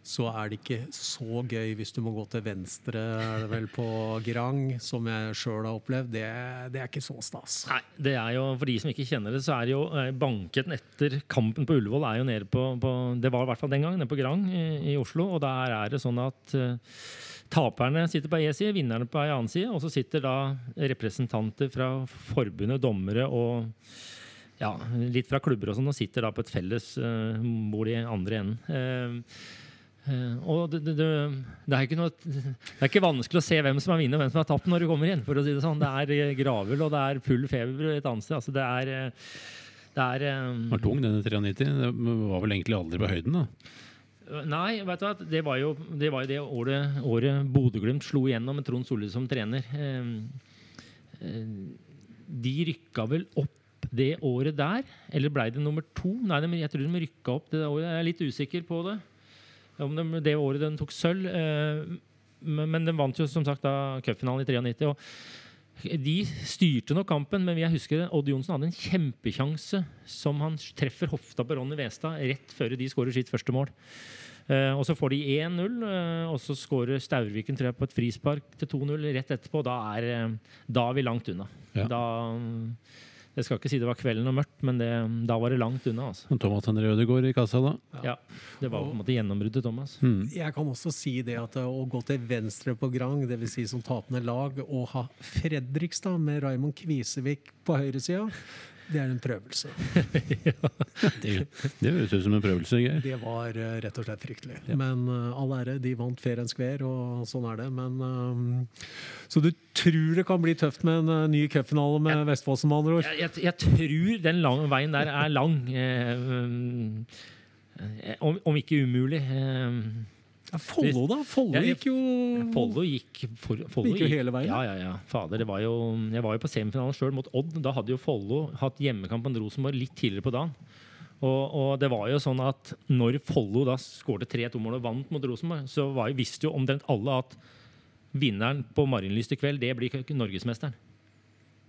[0.09, 3.66] Så er det ikke så gøy hvis du må gå til venstre er det vel
[3.68, 3.85] på
[4.24, 6.09] Grang, som jeg sjøl har opplevd.
[6.14, 6.24] Det,
[6.72, 7.59] det er ikke så stas.
[7.68, 9.85] Nei, det er jo, For de som ikke kjenner det, så er det jo
[10.16, 13.74] banken etter kampen på Ullevål er jo nede på, på Det var i hvert fall
[13.74, 15.35] den gang, nede på Grang i, i Oslo.
[15.37, 17.02] Og der er det sånn at eh,
[17.52, 19.70] taperne sitter på én side, vinnerne på ei annen side.
[19.72, 20.37] Og så sitter da
[20.92, 21.92] representanter fra
[22.32, 23.70] forbundet, dommere og
[24.58, 27.38] ja, litt fra klubber og sånn, og sitter da på et felles uh,
[27.70, 28.61] bord i andre enden.
[28.68, 29.64] Uh,
[30.08, 30.94] Uh, og det, det,
[31.68, 34.30] det, er noe, det er ikke vanskelig å se hvem som har vunnet og hvem
[34.32, 35.24] som har tapt når du kommer inn.
[35.26, 35.82] for å si Det sånn.
[35.82, 38.38] Det er gravøl og det er full feber et annet sted.
[38.38, 39.12] Altså, det er,
[39.98, 40.62] Det er um...
[40.72, 41.68] Var tung, denne 93.
[41.82, 41.92] Det
[42.30, 43.74] var vel egentlig aldri på høyden, da.
[44.48, 45.14] Nei, vet du hva?
[45.34, 49.08] Det var jo det, var jo det året, året Bodø-Glimt slo igjennom med Trond Solli
[49.12, 49.64] som trener.
[49.72, 50.10] Eh,
[51.24, 51.54] eh,
[52.28, 53.54] De rykka vel opp
[53.88, 54.84] det året der,
[55.16, 56.10] eller blei det nummer to?
[56.28, 57.86] Nei, jeg tror de rykka opp det året.
[57.86, 58.98] Jeg er litt usikker på det.
[59.80, 61.24] Om de, det året den tok sølv.
[61.30, 61.98] eh,
[62.44, 64.92] men den vant jo som sagt da cupfinalen i 93.
[64.92, 64.98] Og
[65.78, 66.16] de
[66.48, 71.46] styrte nok kampen, men jeg husker Odd Johnsen hadde en kjempekjanse som han treffer hofta
[71.46, 73.70] på Ronny Westad rett før de skårer sitt første mål.
[74.48, 77.96] Eh, og så får de 1-0, eh, og så skårer Staurviken tror jeg, på et
[77.96, 79.62] frispark til 2-0 rett etterpå.
[79.66, 81.46] Da er, eh, da er vi langt unna.
[81.76, 81.84] Ja.
[81.92, 82.00] Da,
[82.32, 82.72] mm,
[83.38, 84.88] jeg skal ikke si det var kvelden og mørkt, men det,
[85.29, 86.09] da var det langt unna.
[86.11, 86.38] Altså.
[86.42, 87.74] Thomas Henry Ødegaard i kassa da.
[88.03, 88.16] Ja,
[88.59, 89.94] det var på en måte gjennombruddet, Thomas.
[90.03, 90.24] Mm.
[90.35, 93.55] Jeg kan også si det at å gå til venstre på Grang, dvs.
[93.55, 98.27] Si som tapende lag, og ha Fredrikstad med Raymond Kvisevik på høyresida,
[98.88, 99.70] det er en prøvelse.
[101.22, 101.33] Det,
[101.79, 102.98] det høres ut som en prøvelse, Geir.
[103.05, 104.57] Det var eh, rett og slett fryktelig.
[104.79, 107.68] Men uh, all ære, de vant fair and square, og sånn er det.
[107.74, 108.90] Men, eh,
[109.31, 112.79] så du tror det kan bli tøft med en uh, ny cupfinale med Vestfold med
[112.81, 113.09] andre ord?
[113.09, 115.59] Jeg, jeg, jeg tror den lang, veien der er lang.
[115.70, 117.05] Eh, um,
[118.18, 119.22] om, om ikke umulig.
[119.22, 119.83] Eh,
[120.48, 121.18] Ja, Follo, da?
[121.28, 121.94] Follo gikk jo
[122.54, 124.92] Follo gikk, for, Follo Gikk jo hele veien, Ja, ja, ja.
[125.11, 125.72] Fader, det var jo,
[126.14, 127.58] jeg var jo på semifinalen sjøl mot Odd.
[127.64, 130.54] Da hadde jo Follo hatt hjemmekamp mot Rosenborg litt tidligere på dagen.
[131.18, 135.24] Og, og det var jo sånn at når Follo da skårte 3-2-mål og vant mot
[135.28, 137.34] Rosenborg, så var, jo- visste jo omtrent alle at
[138.18, 140.72] vinneren på Marienlyst i kveld, det blir norgesmesteren.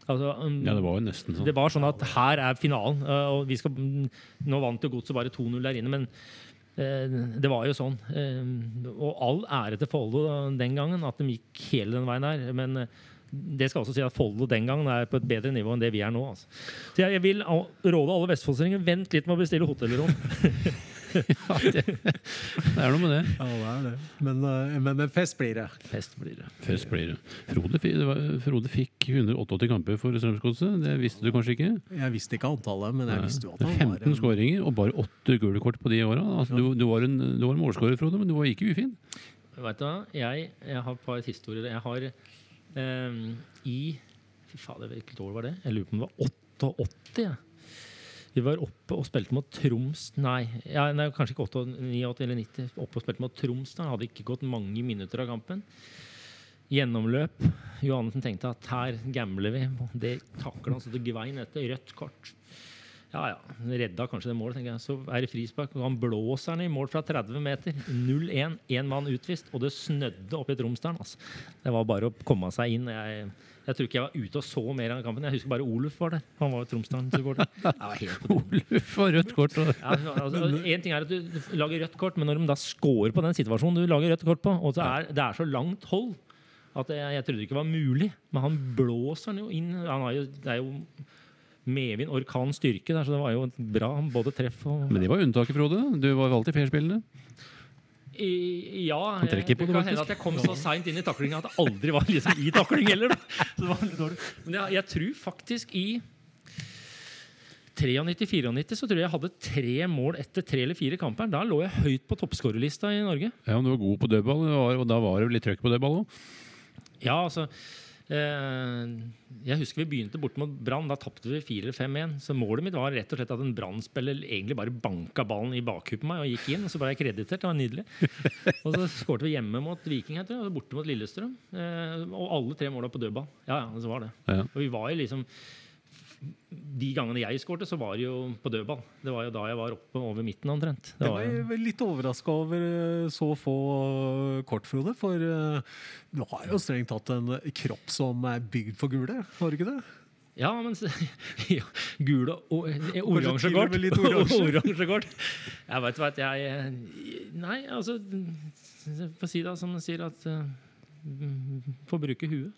[0.10, 1.46] Altså, um, Ja, det var jo nesten sånn.
[1.46, 3.04] det var sånn at her er finalen.
[3.04, 6.49] øh, Og vi skal, nå vant jo Godset bare 2-0 der inne, men eh,
[6.80, 7.96] det var jo sånn.
[8.16, 10.26] Eh, Og all ære til Follo
[10.58, 12.54] den gangen, at de gikk hele den veien der.
[12.56, 15.76] Men eh, det skal også si at Follo den gangen er på et bedre nivå
[15.76, 16.24] enn det vi er nå.
[16.32, 16.48] Altså.
[16.96, 20.14] Så jeg vil råde alle vestfoldinger vent litt med å bestille hotellrom.
[21.10, 23.22] Det er noe med det.
[23.40, 23.94] Ja, det er det.
[24.26, 25.66] Men, eh, men fest blir det.
[25.90, 26.50] Fest blir det.
[26.66, 27.18] Fest blir det.
[27.50, 30.78] Frode, det var, Frode fikk 188 kamper for Strømsgodset.
[30.84, 31.72] Det visste du kanskje ikke?
[32.02, 34.96] Jeg visste ikke antallet, men jeg visste jo at han var 15 skåringer og bare
[35.06, 36.24] 8 gule kort på de åra.
[36.44, 38.94] Altså, du, du var en, du var en målskårer, Frode, men du var ikke ufin.
[39.60, 39.96] Vet du hva?
[40.16, 41.68] Jeg, jeg har et par historier.
[41.68, 42.06] Jeg har
[42.78, 43.24] um,
[43.68, 43.80] i
[44.50, 45.52] Fy fader, hvilket år var det?
[45.66, 47.22] Jeg lurer på om det var 88.
[47.22, 47.36] Ja.
[48.40, 52.38] Vi var oppe og spilte mot Troms Nei, ja, nei kanskje ikke 88, 89 eller
[52.40, 52.70] 90.
[52.80, 53.74] Oppe og spilte mot Troms.
[53.76, 55.66] da Hadde ikke gått mange minutter av kampen.
[56.72, 57.44] Gjennomløp.
[57.84, 59.66] Johannessen tenkte at her gambler vi.
[59.92, 61.68] Det takler han så det gvein etter.
[61.74, 62.32] Rødt kort.
[63.10, 64.60] Ja ja, redda kanskje det målet.
[64.60, 64.86] tenker jeg.
[64.86, 67.76] Så er det frispark, og han blåser den i mål fra 30 meter.
[67.90, 71.02] 0-1, én mann utvist, og det snødde oppe i Tromsdalen.
[71.02, 71.18] Altså.
[71.66, 72.88] Det var bare å komme seg inn.
[72.94, 73.32] Jeg,
[73.70, 75.26] jeg tror ikke jeg var ute og så mer av kampen.
[75.28, 76.24] Jeg husker bare Oluf var der.
[76.40, 77.50] Han var Tromsdalen-supporter.
[78.00, 78.08] Det.
[78.34, 79.60] Oluf og rødt kort.
[79.62, 82.58] Og, Ja, altså, en ting er at du lager rødt kort, men når de da
[82.58, 85.46] scorer på den situasjonen du lager rødt kort på, og så er, det er så
[85.46, 86.16] langt hold
[86.80, 88.10] at jeg, jeg trodde ikke var mulig.
[88.34, 89.72] Men han blåser den jo inn.
[89.86, 90.70] Han har jo, det er jo
[91.70, 93.46] medvind, orkan, styrke der, så det var jo
[93.78, 95.84] bra både treff og men det var unntaket, Frode.
[96.02, 97.04] Du var jo alltid fair-spillende.
[98.20, 101.04] I, ja, Jeg, på det det, kan hende at jeg kom så seint inn i
[101.06, 103.14] taklinga at jeg aldri var liksom i takling heller.
[103.14, 103.20] Da.
[103.58, 104.16] Så det var.
[104.46, 105.86] Men jeg, jeg tror faktisk i
[107.80, 111.30] 93-94 så tror jeg jeg hadde tre mål etter tre eller fire kamper.
[111.32, 113.32] Da lå jeg høyt på toppskårerlista i Norge.
[113.48, 114.48] Ja, men Du var god på dødball,
[114.82, 116.18] og da var det litt trøkk på dødball òg.
[117.00, 117.48] Ja, altså
[118.10, 120.90] Jeg husker vi begynte borte mot Brann.
[120.90, 122.16] Da tapte vi 4 eller 5-1.
[122.26, 125.62] Så målet mitt var rett og slett at en Brann-spiller egentlig bare banka ballen i
[125.66, 126.66] bakhuet på meg og gikk inn.
[126.66, 127.38] Og så ble jeg kreditert.
[127.38, 127.86] Det var nydelig.
[128.66, 131.36] Og så skårte vi hjemme mot Viking jeg, og borte mot Lillestrøm.
[131.54, 133.30] Eh, og alle tre måla på dødball.
[133.46, 134.14] Ja, ja, så var det.
[134.26, 134.42] Ja.
[134.48, 135.26] Og vi var jo liksom
[136.50, 138.82] De gangene jeg skårte, så var det jo på dødball.
[139.04, 140.94] Det var jo da jeg var oppe over midten omtrent.
[141.00, 143.56] Det var jeg var litt overraska over eh, så få
[144.50, 144.96] kort, Frode.
[145.00, 145.80] For eh,
[146.16, 149.72] du har jo strengt tatt en kropp som er bygd for gule, har du ikke
[149.72, 149.80] det?
[150.40, 150.76] ja, men
[151.58, 151.66] ja,
[152.00, 153.76] Gule og eh, oransje kort.
[153.76, 154.88] oransje.
[154.88, 155.08] kort.
[155.68, 157.98] Jeg vet hva, jeg Nei, altså
[159.20, 162.56] Få si det som de sier, at uh, Få bruke huet.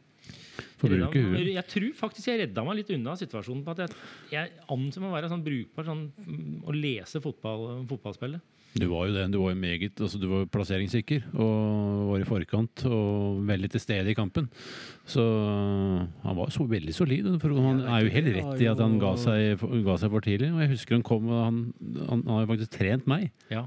[0.81, 1.51] Få huet.
[1.51, 3.99] Jeg tror faktisk jeg redda meg litt unna situasjonen på at jeg,
[4.33, 8.41] jeg anser meg å være sånn brukbar sånn, mm, å lese fotball, fotballspillet.
[8.71, 9.25] Du var jo det.
[9.33, 13.83] Du var jo meget altså Du var plasseringssikker og var i forkant og veldig til
[13.83, 14.47] stede i kampen.
[15.03, 15.23] Så
[16.23, 17.27] han var så veldig solid.
[17.43, 20.53] For han er jo helt rett i at han ga seg, ga seg for tidlig.
[20.55, 21.61] Og jeg husker han kom og han,
[21.99, 23.27] han, han har jo faktisk trent meg.
[23.51, 23.65] Ja.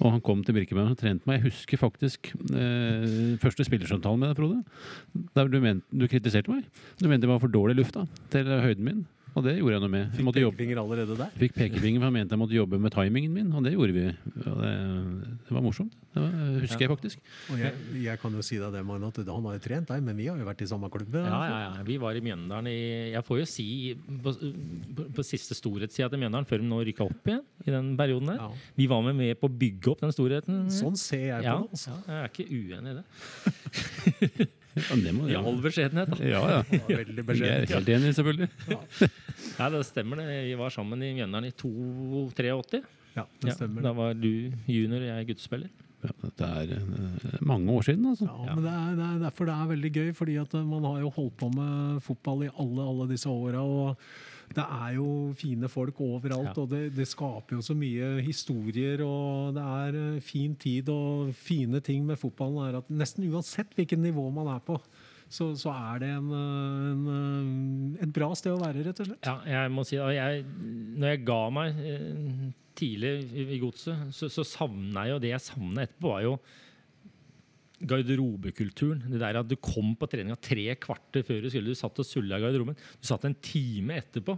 [0.00, 1.40] Og han kom til Birkebein og trente meg.
[1.40, 5.28] Jeg husker faktisk eh, første spillersamtalen med deg, Frode.
[5.36, 6.68] Der du, mente, du kritiserte meg.
[7.00, 9.04] Du mente det var for dårlig lufta til høyden min.
[9.34, 10.10] Og det gjorde jeg noe med.
[10.14, 11.30] Fikk måtte pekefinger allerede der.
[11.40, 14.04] fikk pekefinger, for han mente jeg måtte jobbe med timingen min, og det gjorde vi.
[14.44, 14.74] Og det,
[15.48, 15.96] det var morsomt.
[16.14, 17.32] Det var, husker jeg faktisk.
[17.50, 20.06] Og jeg, jeg kan jo si deg det, Magne, at han har jo trent deg,
[20.06, 21.18] men vi har jo vært i samme klubb.
[21.18, 21.84] Ja, ja, ja.
[21.90, 22.78] Vi var i Mjøndalen i
[23.10, 27.08] Jeg får jo si på, på, på siste storhetssida til Mjøndalen, før de nå rykka
[27.10, 28.42] opp igjen i den perioden der.
[28.44, 28.50] Ja.
[28.78, 30.66] Vi var med, med på å bygge opp den storheten.
[30.74, 31.74] Sånn ser jeg på ja, det.
[31.74, 31.96] Altså.
[31.96, 34.52] ja, jeg er ikke uenig i det.
[34.74, 36.10] Ja, det må, I all beskjedenhet.
[36.10, 36.18] Da.
[36.26, 36.62] ja, ja.
[36.88, 37.74] Det Veldig Jeg er beskjedent.
[37.76, 38.48] helt enig, selvfølgelig.
[39.58, 40.26] Ja, det stemmer det.
[40.48, 42.82] Vi var sammen i Mjøndalen i 2-83.
[43.14, 43.82] Ja, det Ja, stemmer.
[43.86, 44.30] da var du
[44.66, 45.70] junior og jeg guttespiller.
[46.04, 48.26] Ja, det er eh, mange år siden, altså.
[48.28, 50.84] Ja, men det er, det er derfor det er veldig gøy, fordi at eh, man
[50.84, 53.62] har jo holdt på med fotball i alle, alle disse åra.
[54.54, 56.62] Det er jo fine folk overalt, Ja.
[56.62, 59.00] og det, det skaper jo så mye historier.
[59.06, 63.72] Og det er eh, fin tid, og fine ting med fotballen er at nesten uansett
[63.74, 64.76] hvilket nivå man er på,
[65.32, 67.06] så, så er det en, eh, en,
[67.96, 69.24] eh, et bra sted å være, rett og slett.
[69.26, 70.44] Ja, jeg må si jeg,
[71.00, 71.80] Når jeg ga meg
[72.78, 76.36] tidlig i, i godset, så, så savna jeg jo det jeg savna etterpå, var jo
[77.82, 79.02] garderobekulturen.
[79.10, 81.74] Det der at du kom på treninga tre kvarter før du skulle.
[81.74, 82.76] Du satt og sulla i garderoben.
[82.76, 84.36] Du satt en time etterpå.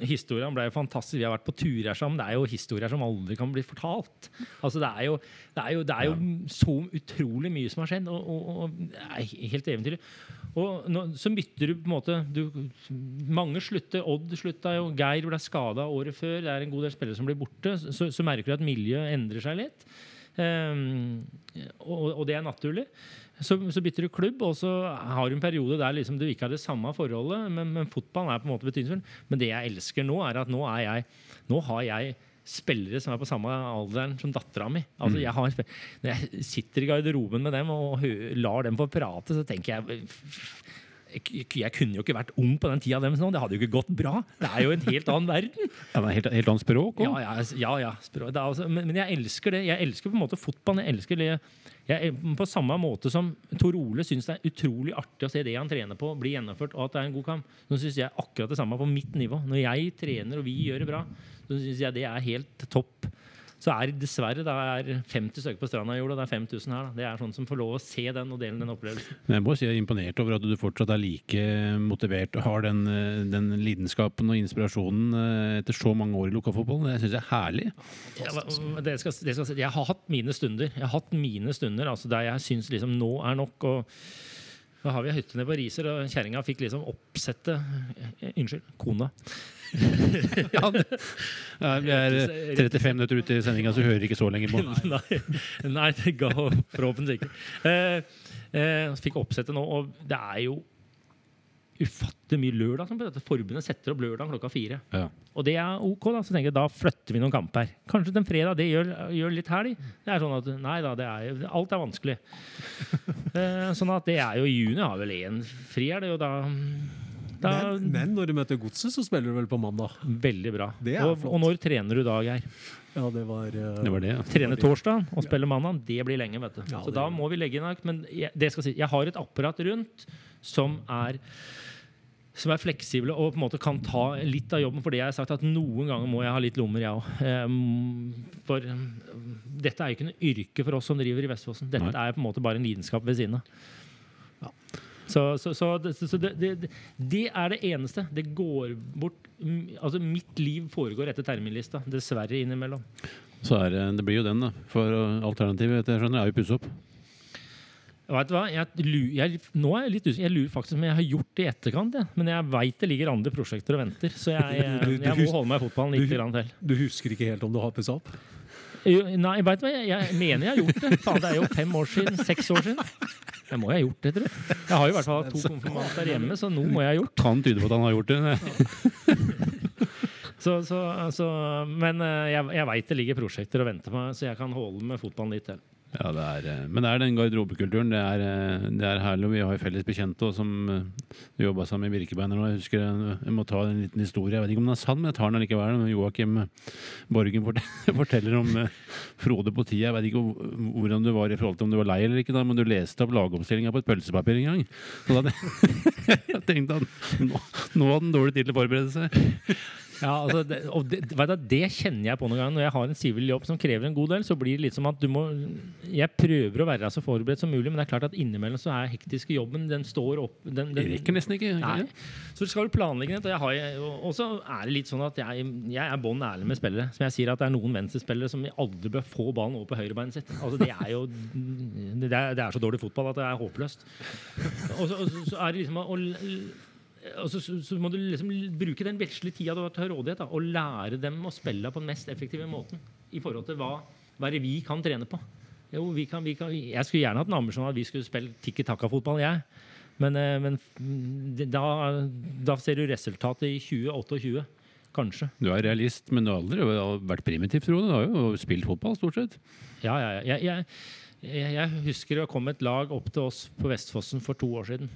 [0.00, 1.18] Historien ble jo fantastisk.
[1.18, 2.16] Vi har vært på turer sammen.
[2.20, 4.30] Det er jo historier som aldri kan bli fortalt.
[4.64, 5.18] Altså Det er jo,
[5.56, 6.14] det er jo, det er jo
[6.52, 10.00] så utrolig mye som har skjedd, og, og, og det er helt eventyrlig.
[10.52, 12.42] Og nå, så bytter du på en måte du,
[13.32, 14.04] Mange slutter.
[14.04, 14.88] Odd slutta jo.
[14.96, 16.40] Geir ble skada året før.
[16.40, 17.76] Det er en god del spillere som blir borte.
[17.84, 19.86] Så, så merker du at miljøet endrer seg litt.
[20.40, 21.24] Ehm,
[21.84, 22.86] og, det er naturlig.
[23.42, 26.46] Så, så bytter du klubb, og så har du en periode der liksom du ikke
[26.46, 27.48] har det samme forholdet.
[27.52, 29.02] Men, men fotballen er på en måte betydningsfull.
[29.30, 31.08] Men det jeg elsker nå, er at nå, er jeg,
[31.50, 34.82] nå har jeg spillere som er på samme alderen som dattera mi.
[34.98, 35.58] Altså, jeg har,
[36.02, 38.02] når jeg sitter i garderoben med dem og
[38.38, 40.00] lar dem få prate, så tenker jeg
[41.12, 43.00] jeg, jeg kunne jo ikke vært ung på den tida.
[43.02, 44.20] Det hadde jo ikke gått bra.
[44.40, 45.72] Det er jo en helt annen verden.
[45.92, 47.18] Ja, men helt, helt annet språk Ja, òg.
[47.20, 48.30] ja, ja, ja språk.
[48.32, 49.62] Er altså, men, men jeg elsker det.
[49.68, 50.84] Jeg elsker på en måte fotballen.
[50.86, 51.28] Jeg elsker det
[51.90, 55.56] jeg, På samme måte som Tor Ole syns det er utrolig artig å se det
[55.58, 57.56] han trener på, bli gjennomført, og at det er en god kamp.
[57.68, 59.40] Så syns jeg akkurat det samme på mitt nivå.
[59.48, 61.02] Når jeg trener og vi gjør det bra,
[61.48, 63.10] så syns jeg det er helt topp.
[63.62, 66.72] Så er dessverre det er 50 stykker på stranda i jord, og det er 5000
[66.74, 66.88] her.
[66.88, 66.94] Da.
[66.96, 69.20] Det er sånn som får lov å se den og dele den opplevelsen.
[69.28, 71.44] Men jeg må si jeg er imponert over at du fortsatt er like
[71.82, 76.34] motivert og har den, eh, den lidenskapen og inspirasjonen eh, etter så mange år i
[76.34, 76.90] lokalfotballen.
[76.90, 77.68] Det syns jeg er herlig.
[78.18, 78.34] Ja,
[78.82, 80.72] det skal, det skal, jeg har hatt mine stunder.
[80.72, 83.70] Jeg har hatt mine stunder altså der jeg syns liksom nå er nok.
[83.70, 83.96] og
[84.82, 89.10] da har vi hytte nede på Riser, og kjerringa fikk liksom oppsette eh, Unnskyld, kona.
[90.52, 90.68] Ja,
[91.80, 94.60] vi er eh, 35 minutter ute i sendinga, så hører ikke så lenge på.
[94.92, 95.20] nei,
[95.72, 97.30] nei, det ga forhåpentligvis ikke.
[97.70, 98.26] Eh,
[98.58, 100.58] eh, fikk oppsette nå, og det er jo
[101.82, 104.78] ufattelig mye lørdag som dette forbundet setter opp lørdag klokka fire.
[104.94, 105.08] Ja.
[105.36, 106.22] Og det er ok, da.
[106.24, 107.70] Så tenker jeg da flytter vi noen kamper.
[107.90, 109.86] Kanskje den fredag, det gjør, gjør litt helg.
[110.04, 112.18] Det er sånn at nei da, det er, alt er vanskelig.
[113.32, 115.38] Eh, sånn at det er jo i juni har vel én
[115.72, 116.28] fri, er det jo da,
[117.40, 119.94] da Men, men når du møter Godset, så spiller du vel på mandag?
[120.04, 120.66] Veldig bra.
[120.84, 121.32] Det er Og, flott.
[121.32, 122.44] og når trener du da, Geir?
[122.92, 124.26] Ja, det var, uh, Det var det, ja.
[124.34, 126.62] Trene torsdag og spille mandag, det blir lenge, vet du.
[126.74, 127.80] Ja, Så da må vi legge inn en.
[127.88, 130.04] Men jeg, det skal si, jeg har et apparat rundt
[130.44, 131.16] som er
[132.34, 134.80] som er fleksible og på en måte kan ta litt av jobben.
[134.84, 137.10] For det jeg har sagt at noen ganger må jeg ha litt lommer, jeg òg.
[138.48, 138.86] For um,
[139.62, 141.68] dette er jo ikke noe yrke for oss som driver i Vestfossen.
[141.72, 144.52] Dette er på en måte bare en lidenskap ved siden av.
[145.12, 146.52] Så, så, så, det, så det, det,
[146.96, 148.06] det- er det eneste.
[148.16, 149.18] Det går bort
[149.82, 151.80] Altså, mitt liv foregår etter terminlista.
[151.90, 152.80] Dessverre innimellom.
[153.42, 154.52] Så er det, det blir jo den, da.
[154.70, 156.68] For eh, alternativet jeg skjønner, er jo pusse opp.
[158.12, 158.42] Vet du hva?
[158.52, 158.66] Jeg,
[159.16, 160.24] jeg, nå er jeg litt usikker.
[160.26, 161.94] Jeg lurer faktisk om jeg har gjort det i etterkant.
[161.96, 162.04] Ja.
[162.20, 164.12] Men jeg veit det ligger andre prosjekter og venter.
[164.18, 166.52] Så jeg, jeg, Du- du jeg må holde meg i fotballen litt du- til.
[166.60, 168.12] Du husker ikke helt om du har pussa opp?
[168.84, 169.70] Jo, Nei, vet du hva?
[169.72, 171.00] Jeg, jeg mener jeg har gjort det.
[171.04, 172.16] Faen, det er jo fem år siden.
[172.26, 172.80] Seks år siden.
[173.52, 174.32] Jeg må jo ha gjort det, tror jeg.
[174.56, 176.96] Jeg har jo i hvert fall hatt to konfirmanter hjemme, så noe må jeg ha
[176.98, 177.12] gjort.
[177.14, 177.22] det.
[177.22, 179.22] Kan tyde på at han har gjort det.
[180.42, 180.78] Så, så,
[181.14, 181.26] så,
[181.70, 184.50] men eh, jeg, jeg veit det ligger prosjekter og venter på meg, så jeg kan
[184.56, 185.60] holde med fotballen litt til.
[185.92, 187.90] Ja, det er, eh, men det er den garderobekulturen.
[187.92, 189.28] Det er, eh, det er herlig.
[189.34, 191.12] Vi har felles bekjente som eh,
[191.44, 192.40] jobba sammen i Birkebeiner.
[192.48, 194.38] Jeg husker jeg må ta en liten historie.
[194.38, 195.84] Jeg vet ikke om den er sann, men jeg tar den allikevel.
[195.92, 196.48] Joakim
[197.12, 197.44] Borgen
[198.00, 198.48] forteller, om
[199.20, 199.90] Frode på tida.
[199.90, 200.24] Jeg vet ikke
[200.80, 203.04] hvordan du var i forhold til om du var lei eller ikke, men du leste
[203.04, 204.66] opp lagoppstillinga på et pølsepapir en gang.
[205.04, 205.36] Så da
[206.32, 206.88] jeg tenkte han
[207.28, 207.44] nå,
[207.76, 209.60] nå hadde han dårlig tid til å forberede seg.
[210.02, 212.74] Ja, altså, det, og det, vet du, det kjenner jeg på noen ganger når jeg
[212.74, 214.26] har en sivil jobb som krever en god del.
[214.26, 215.24] Så blir det litt som at du må
[215.86, 218.72] Jeg prøver å være så forberedt som mulig, men det er klart at innimellom så
[218.74, 221.52] er hektiske jobben Den står opp den, Det den, rekker nesten ikke.
[221.62, 221.86] Nei.
[222.34, 223.36] Så du skal planlegge det.
[223.38, 226.90] Og, og så er det litt sånn at jeg, jeg er bånn ærlig med spillere.
[226.96, 229.78] Som jeg sier at det er noen venstrespillere som aldri bør få ballen over på
[229.80, 230.34] høyrebeinet sitt.
[230.40, 231.06] Altså, det er jo
[232.02, 233.86] det er, det er så dårlig fotball at det er håpløst.
[234.80, 235.98] Og så, og så er det liksom å,
[237.02, 240.28] og så, så, må du liksom bruke den vesle tida du har til rådighet, da,
[240.30, 242.78] og lære dem å spille på den mest effektive måten.
[243.12, 243.74] I forhold til hva,
[244.16, 245.18] hva er det vi kan trene på.
[245.72, 248.34] Jo, vi kan, vi kan, jeg skulle gjerne hatt en ambisjon at vi skulle spille
[248.44, 249.42] tikki taka-fotball, jeg.
[250.02, 250.58] Men, eh, men
[251.50, 251.64] da,
[252.46, 254.44] da ser du resultatet i 2028.
[254.92, 255.30] Kanskje.
[255.40, 256.66] Du er realist, men du har aldri
[257.08, 257.86] vært primitiv, tror du.
[257.88, 259.38] Du har jo spilt fotball, stort sett.
[259.80, 260.36] Ja, ja, ja.
[260.36, 260.66] Jeg,
[261.24, 264.68] jeg, jeg husker det kom et lag opp til oss på Vestfossen for to år
[264.68, 264.92] siden.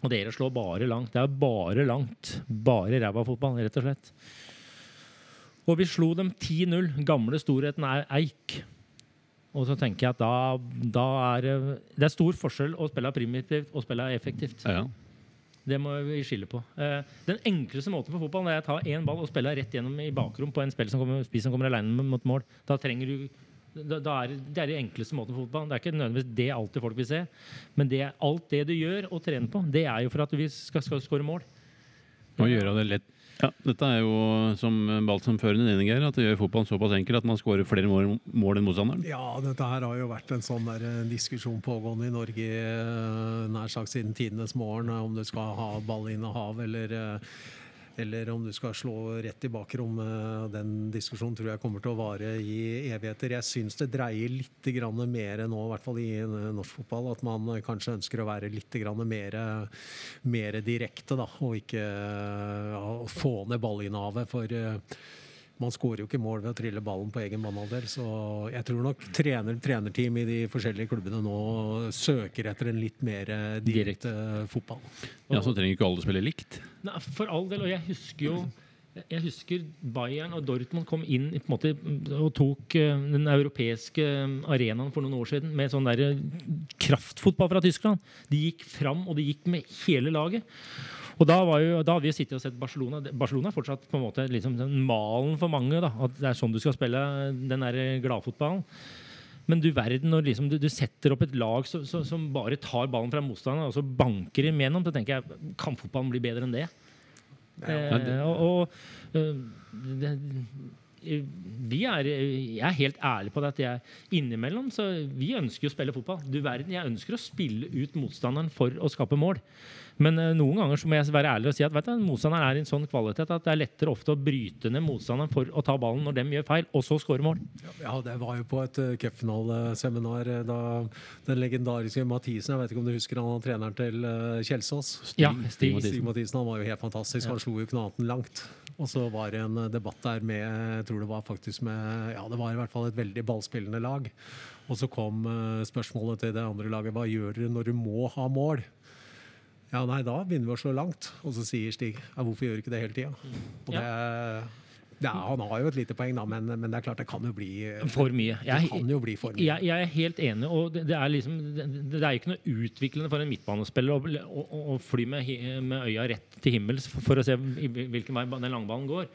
[0.00, 1.12] Og dere slår bare langt.
[1.12, 2.36] Det er bare langt.
[2.48, 4.12] Bare ræva fotball, rett og slett.
[5.68, 6.92] Og vi slo dem 10-0.
[7.06, 8.62] Gamle storheten er Eik.
[9.50, 10.32] Og så tenker jeg at da,
[10.94, 11.46] da er
[11.98, 14.64] det er stor forskjell å spille primitivt og spille effektivt.
[14.64, 14.84] Ja.
[15.70, 16.62] Det må vi skille på.
[16.80, 19.98] Eh, den enkleste måten for fotball er å ta én ball og spille rett gjennom
[20.00, 22.46] i bakrom på en spill som kommer, spiss som kommer alene mot mål.
[22.68, 23.26] Da trenger du
[23.74, 25.68] da, da er, det er den enkleste måten for fotball.
[25.70, 27.22] Det er ikke nødvendigvis det alltid folk vil se.
[27.78, 30.50] Men det, alt det du gjør og trener på, det er jo for at vi
[30.52, 31.46] skal, skal skåre mål.
[32.40, 33.08] Og gjøre det lett.
[33.40, 34.16] Ja, dette er jo
[34.60, 34.74] som
[35.08, 37.88] balt som førende dine, Geir, at det gjør fotballen såpass enkel at man skårer flere
[37.88, 39.06] mål, mål enn motstanderen.
[39.08, 43.46] Ja, dette her har jo vært en sånn der eh, diskusjon pågående i Norge eh,
[43.54, 47.32] nær sagt siden tidenes morgen, eh, om du skal ha ballinnehav eller eh,
[48.00, 49.98] eller om du skal slå rett i bakrom.
[50.02, 53.36] eh, Den diskusjonen tror jeg kommer til å vare i evigheter.
[53.36, 54.70] Jeg syns det dreier litt
[55.10, 56.10] mer nå, i hvert fall i
[56.56, 59.36] norsk fotball, at man kanskje ønsker å være litt mer,
[60.22, 61.86] mer direkte, da, og ikke
[63.08, 64.28] få ned ballinnehavet.
[64.30, 64.78] For eh,
[65.60, 67.86] man skårer jo ikke mål ved å trille ballen på egen banehalvdel.
[67.90, 68.06] Så
[68.54, 71.36] jeg tror nok trener, trenerteam i de forskjellige klubbene nå
[71.94, 74.12] søker etter en litt mer eh, direkte
[74.50, 74.80] fotball.
[75.28, 76.60] Ja, Så trenger ikke alle spille likt.
[76.86, 77.66] Nei, for all del.
[77.66, 78.40] Og jeg husker jo
[78.90, 79.62] jeg husker
[79.94, 81.70] Bayern og Dortmund kom inn på en måte,
[82.16, 84.02] og tok eh, den europeiske
[84.50, 86.24] arenaen for noen år siden med sånn der eh,
[86.82, 88.02] kraftfotball fra Tyskland.
[88.32, 90.58] De gikk fram, og de gikk med hele laget.
[91.20, 93.02] Og da, var jo, da hadde vi sittet og sett Barcelona.
[93.12, 95.76] Barcelona er fortsatt på en måte liksom den malen for mange.
[95.84, 97.02] Da, at Det er sånn du skal spille
[97.36, 98.64] den der gladfotballen.
[99.50, 102.58] Men du verden, når liksom du, du setter opp et lag som, så, som bare
[102.60, 106.22] tar ballen fra motstanderen og så banker dem gjennom, så tenker jeg kan fotballen bli
[106.22, 106.68] bedre enn det?
[107.66, 109.34] Eh, og og eh,
[110.00, 110.12] det,
[111.00, 114.84] vi er, jeg er helt ærlig på det at jeg innimellom så
[115.16, 116.20] Vi ønsker å spille fotball.
[116.28, 119.40] Du verden, Jeg ønsker å spille ut motstanderen for å skape mål.
[120.00, 122.58] Men eh, noen ganger så må jeg være ærlig og si at du, motstanderen er
[122.58, 125.64] i en sånn kvalitet at det er lettere ofte å bryte ned motstanderen for å
[125.66, 127.42] ta ballen når de gjør feil, og så skåre mål.
[127.82, 130.60] Ja, det var jo på et uh, cupfinaleseminar eh, da
[131.28, 134.08] den legendariske Mathisen Jeg vet ikke om du husker han var treneren til
[134.46, 134.94] Kjelsås?
[135.20, 136.00] Ja, Stig Stig.
[136.06, 136.32] Mathisen.
[136.32, 137.28] Stig han var jo helt fantastisk.
[137.30, 138.44] Han slo jo ikke noe annet enn langt.
[138.80, 142.14] Og så var det en eh, debatt der med jeg tror det var faktisk med,
[142.14, 144.08] ja det var i hvert fall et veldig ballspillende lag.
[144.70, 148.08] Og så kom eh, spørsmålet til det andre laget hva gjør dere når du må
[148.14, 148.64] ha mål?
[149.70, 151.12] Ja, nei, da begynner vi å slå langt.
[151.22, 153.12] Og så sier Stig ja, hvorfor gjør du ikke det hele tida?
[153.68, 153.84] Og det,
[155.00, 157.22] ja, han har jo et lite poeng, da, men, men det er klart det kan
[157.24, 157.46] jo bli
[157.94, 158.34] For mye.
[158.42, 159.46] Det Jeg, kan jo bli for mye.
[159.46, 160.50] jeg, jeg er helt enig.
[160.52, 164.12] og Det, det er liksom, det, det er ikke noe utviklende for en midtbanespiller å,
[164.28, 165.30] å, å- å fly med,
[165.70, 169.08] med øya rett til himmels for, for å se hvilken vei den langballen går.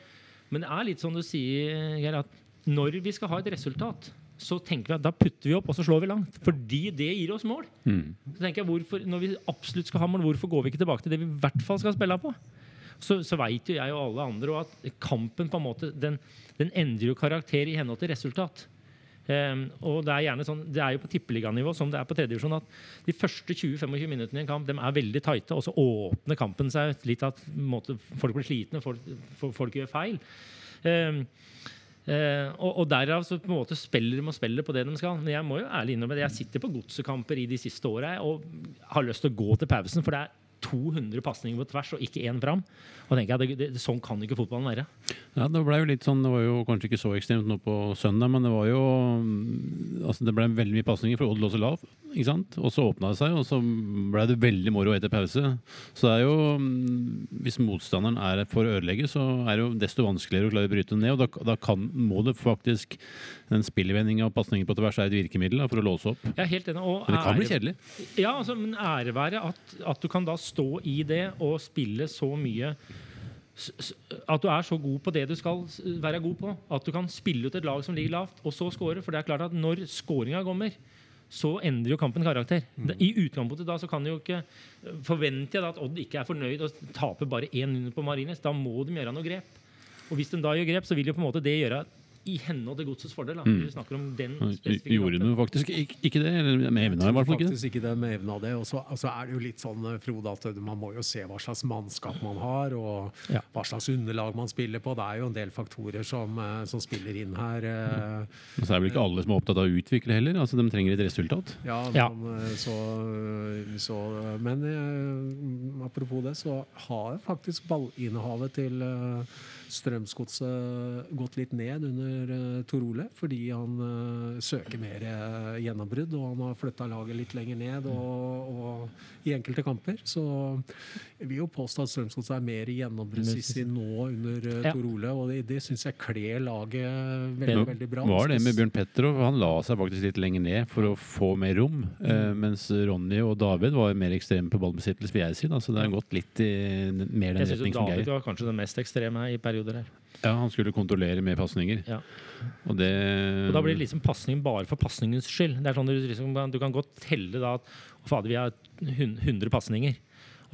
[0.56, 4.10] Men det er litt sånn du sier, Geir, at når vi skal ha et resultat,
[4.42, 6.38] så tenker vi at da putter vi opp og så slår vi langt.
[6.44, 7.64] Fordi det gir oss mål.
[7.88, 8.14] Mm.
[8.36, 11.06] Så tenker jeg, hvorfor, Når vi absolutt skal ha mål, hvorfor går vi ikke tilbake
[11.06, 12.34] til det vi i hvert fall skal spille på?
[13.00, 16.18] Så, så veit jo jeg og alle andre at kampen på en måte, den,
[16.60, 18.68] den endrer jo karakter i henhold til resultat.
[19.26, 22.14] Um, og Det er gjerne sånn, det er jo på tippeliganivå som det er på
[22.14, 22.68] tredjedivisjon at
[23.08, 26.70] de første 20-25 minuttene i en kamp de er veldig tighte, og så åpner kampen
[26.74, 29.02] seg litt at måte, folk blir slitne, folk,
[29.42, 30.20] folk, gjør feil.
[30.86, 31.24] Ehm,
[32.06, 34.96] Eh, og, og derav så på en måte spiller de og spiller på det de
[35.00, 35.18] skal.
[35.22, 38.46] Men jeg må jo ærlig innrømme jeg sitter på godsekamper i de siste åra og
[38.94, 40.34] har lyst til å gå til pausen, for det er
[40.66, 42.62] 200 pasninger på tvers og ikke én fram.
[43.06, 44.86] Og tenker jeg, det, det, Sånn kan ikke fotballen være.
[45.36, 47.76] Ja, Det ble jo litt sånn, det var jo kanskje ikke så ekstremt nå på
[48.00, 48.82] søndag, men det var jo
[49.22, 51.84] mm, altså Det ble veldig mye pasninger for Odd Låse Lav.
[52.16, 52.56] Ikke sant?
[52.62, 55.44] Og så åpna det seg, og så ble det veldig moro etter pause.
[55.94, 59.70] Så det er jo mm, Hvis motstanderen er for å ødelegge, så er det jo
[59.82, 61.16] desto vanskeligere å klare å bryte den ned.
[61.16, 62.98] Og da, da kan, må det faktisk
[63.52, 66.30] Den spillvendinga og pasningen på tvers er et virkemiddel da, for å låse opp.
[66.36, 66.84] Er helt enig.
[66.84, 67.76] Og Men det kan bli kjedelig.
[68.16, 72.08] Ja, altså, men ære være at, at du kan da stå i det og spille
[72.12, 72.76] så mye
[73.56, 75.64] at du er så god på det du skal
[76.04, 76.56] være god på.
[76.76, 79.02] At du kan spille ut et lag som ligger lavt, og så score.
[79.02, 80.76] For det er klart at når scoringa kommer,
[81.36, 82.64] så endrer jo kampen karakter.
[82.80, 82.94] Mm.
[82.96, 84.42] I utgangspunktet da så kan jo ikke
[85.06, 88.42] Forventer jeg da at Odd ikke er fornøyd og taper bare 1-0 på Marines.
[88.44, 89.62] Da må de gjøre noe grep.
[90.12, 91.82] Og hvis de da gjør grep, så vil jo på en måte det gjøre
[92.26, 93.38] i henhold til godsets fordel.
[93.38, 93.44] Da.
[93.46, 96.32] Vi snakker om den spesifikke Gjorde du faktisk ikke, ikke det?
[96.40, 97.52] Eller med evna, i hvert fall ikke det.
[97.54, 98.54] Faktisk ikke det med evne av det.
[98.58, 101.26] Og så altså, er det jo litt sånn, eh, Frode, at man må jo se
[101.30, 103.42] hva slags mannskap man har, og Ja.
[103.54, 104.96] hva slags underlag man spiller på.
[104.98, 107.62] Det er jo en del faktorer som, eh, som spiller inn her.
[107.62, 108.26] Ja.
[108.60, 110.34] Og så er det vel ikke alle som er opptatt av å utvikle heller.
[110.42, 111.56] Altså, De trenger et resultat.
[111.66, 111.84] Ja.
[111.92, 112.56] Men, ja.
[112.58, 112.76] så,
[113.78, 113.98] så,
[114.42, 119.38] men eh, apropos det, så har faktisk ballinnehavet til eh,
[119.76, 126.14] Strømsgodset gått litt ned under eh, Tor Ole, fordi han eh, søker mer eh, gjennombrudd,
[126.18, 130.00] og han har flytta laget litt lenger ned og, og i enkelte kamper.
[130.08, 130.24] Så
[131.20, 134.72] jeg vil jo påstå at Strømsgodset er mer gjennombruddssissig nå under Ja.
[134.76, 136.86] Tor Ole, og det, det syns jeg kler laget
[137.40, 138.06] veldig, Nå veldig bra.
[138.10, 139.20] var det med Bjørn Petrov.
[139.26, 141.84] Han la seg faktisk litt lenger ned for å få mer rom.
[142.02, 145.50] Eh, mens Ronny og David var mer ekstreme på ballbesittelse, vil jeg si.
[145.52, 145.60] Da.
[145.64, 146.50] Så det har gått litt i
[146.92, 147.40] den- retning som Geir.
[147.46, 149.92] Jeg syns David var kanskje den mest ekstreme i perioder her.
[150.24, 151.84] Ja, han skulle kontrollere med pasninger.
[151.88, 152.00] Ja.
[152.70, 155.62] Og det Og da blir det liksom pasning bare for pasningens skyld.
[155.62, 157.66] Det er sånn Du, liksom, du kan godt telle da at
[158.06, 158.52] fader, vi har
[158.82, 159.96] hun- 100 pasninger.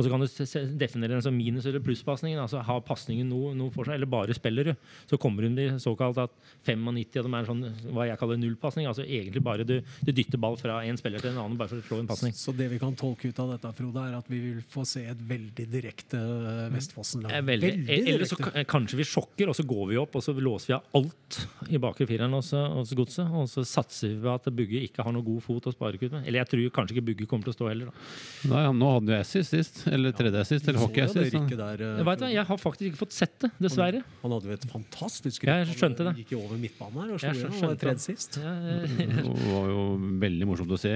[0.01, 2.39] Og så kan du definere den som minus- eller plusspasningen.
[2.41, 4.73] Altså har pasningen noe, noe for seg, eller bare spiller du.
[5.11, 6.33] Så kommer hun til såkalt at
[6.65, 7.61] 95 av dem er sånn
[7.93, 8.87] hva jeg kaller nullpasning.
[8.89, 11.83] Altså egentlig bare du, du dytter ball fra en spiller til en annen bare for
[11.83, 12.33] å slå en pasning.
[12.37, 15.05] Så det vi kan tolke ut av dette, Frode, er at vi vil få se
[15.11, 17.37] et veldig direkte eh, Vestfossen-lag.
[17.51, 17.71] Veldig.
[17.77, 17.99] Veldig.
[18.15, 18.39] Eller så
[18.71, 21.39] kanskje vi sjokker, og så går vi opp og så låser vi av alt
[21.69, 23.29] i bakre fireren hos, hos Godset.
[23.29, 26.17] Og så satser vi på at Bugge ikke har noe god fot å spare kutt
[26.17, 26.25] med.
[26.25, 27.91] Eller jeg tror kanskje ikke Bugge kommer til å stå heller.
[27.91, 28.51] Da.
[28.51, 29.83] Nei, Nå hadde jo assist sist.
[29.91, 30.67] Eller tredje assist.
[30.71, 31.33] Eller hockey assist.
[31.35, 34.01] der, eh, Jeg, vet, jeg har faktisk ikke fått sett det, dessverre.
[34.21, 36.23] Han hadde jo et fantastisk Ja, jeg skjønte Han det.
[36.23, 37.51] gikk jo over midtbanen her og slo igjen.
[37.51, 37.81] Han var det.
[37.83, 38.39] tredje sist.
[38.41, 39.83] Det var jo
[40.25, 40.93] veldig morsomt å se,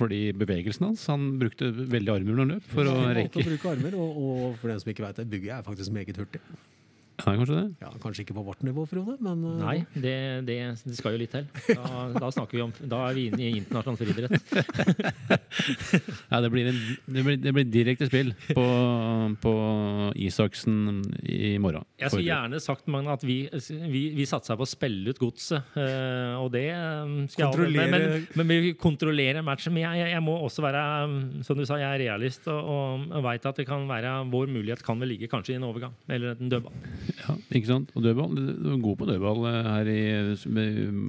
[0.00, 3.44] fordi bevegelsen hans Han brukte veldig armer når han løp for å rekke.
[3.44, 6.16] å bruke armer, og, og for den som ikke vet det, bygget er faktisk meget
[6.20, 6.40] hurtig.
[7.20, 7.64] Ja, kanskje det?
[7.84, 10.14] Ja, Kanskje ikke på vårt nivå, Frode, men eh, Nei, det,
[10.48, 10.56] det,
[10.88, 11.46] det skal jo litt til.
[11.68, 14.36] Da, da snakker vi om Da er vi inne i internasjonal friidrett.
[16.30, 16.78] Ja, det blir, en,
[17.10, 18.64] det blir, det blir direkte spill på,
[19.42, 19.52] på
[20.20, 21.84] Isaksen i morgen.
[22.00, 23.40] Jeg skulle gjerne sagt Magne, at vi,
[23.90, 25.72] vi, vi satsa på å spille ut godset.
[25.78, 29.74] eh, og det eh, skal jeg men, men, men vi kontrollerer matchen.
[29.74, 30.84] Men jeg, jeg, jeg må også være
[31.46, 34.50] Som du sa, jeg er realist og, og, og veit at det kan være vår
[34.54, 35.94] mulighet kan vel ligge kanskje i en overgang.
[36.10, 36.74] Eller en dødball.
[37.16, 37.90] Ja, ikke sant?
[37.96, 40.00] Og dødball, du er god på dødball eh, her i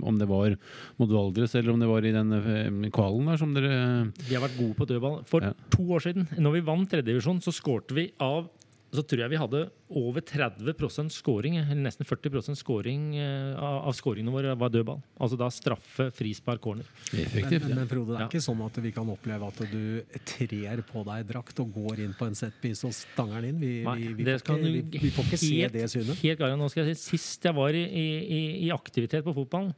[0.02, 0.56] Om det var
[1.00, 4.44] mot Valdres eller om det var i den eh, kvalen der som dere De har
[4.48, 5.22] vært gode på dødball.
[5.30, 5.54] For Ja.
[5.72, 8.50] to år siden, når vi vant tredjedivisjon, så skårte vi av
[8.92, 9.60] så tror jeg vi hadde
[9.96, 15.00] over 30% scoring, eller nesten 40% scoring eh, av av scoringene våre var dødball.
[15.22, 16.88] Altså da straffe, frispark, corner.
[17.14, 17.68] Men, Effektivt.
[17.70, 18.28] men, men Frode, det er Ja.
[18.28, 22.14] ikke sånn at vi kan oppleve at du trer på deg drakt og går inn
[22.20, 23.62] på en setpiece og stanger den inn.
[23.64, 24.58] Vi, Nei, vi, vi, får, ikke,
[24.92, 26.20] vi, vi får ikke se det synet.
[26.26, 29.72] Helt galt, nå skal jeg si, Sist jeg var i, i, i aktivitet på fotballen,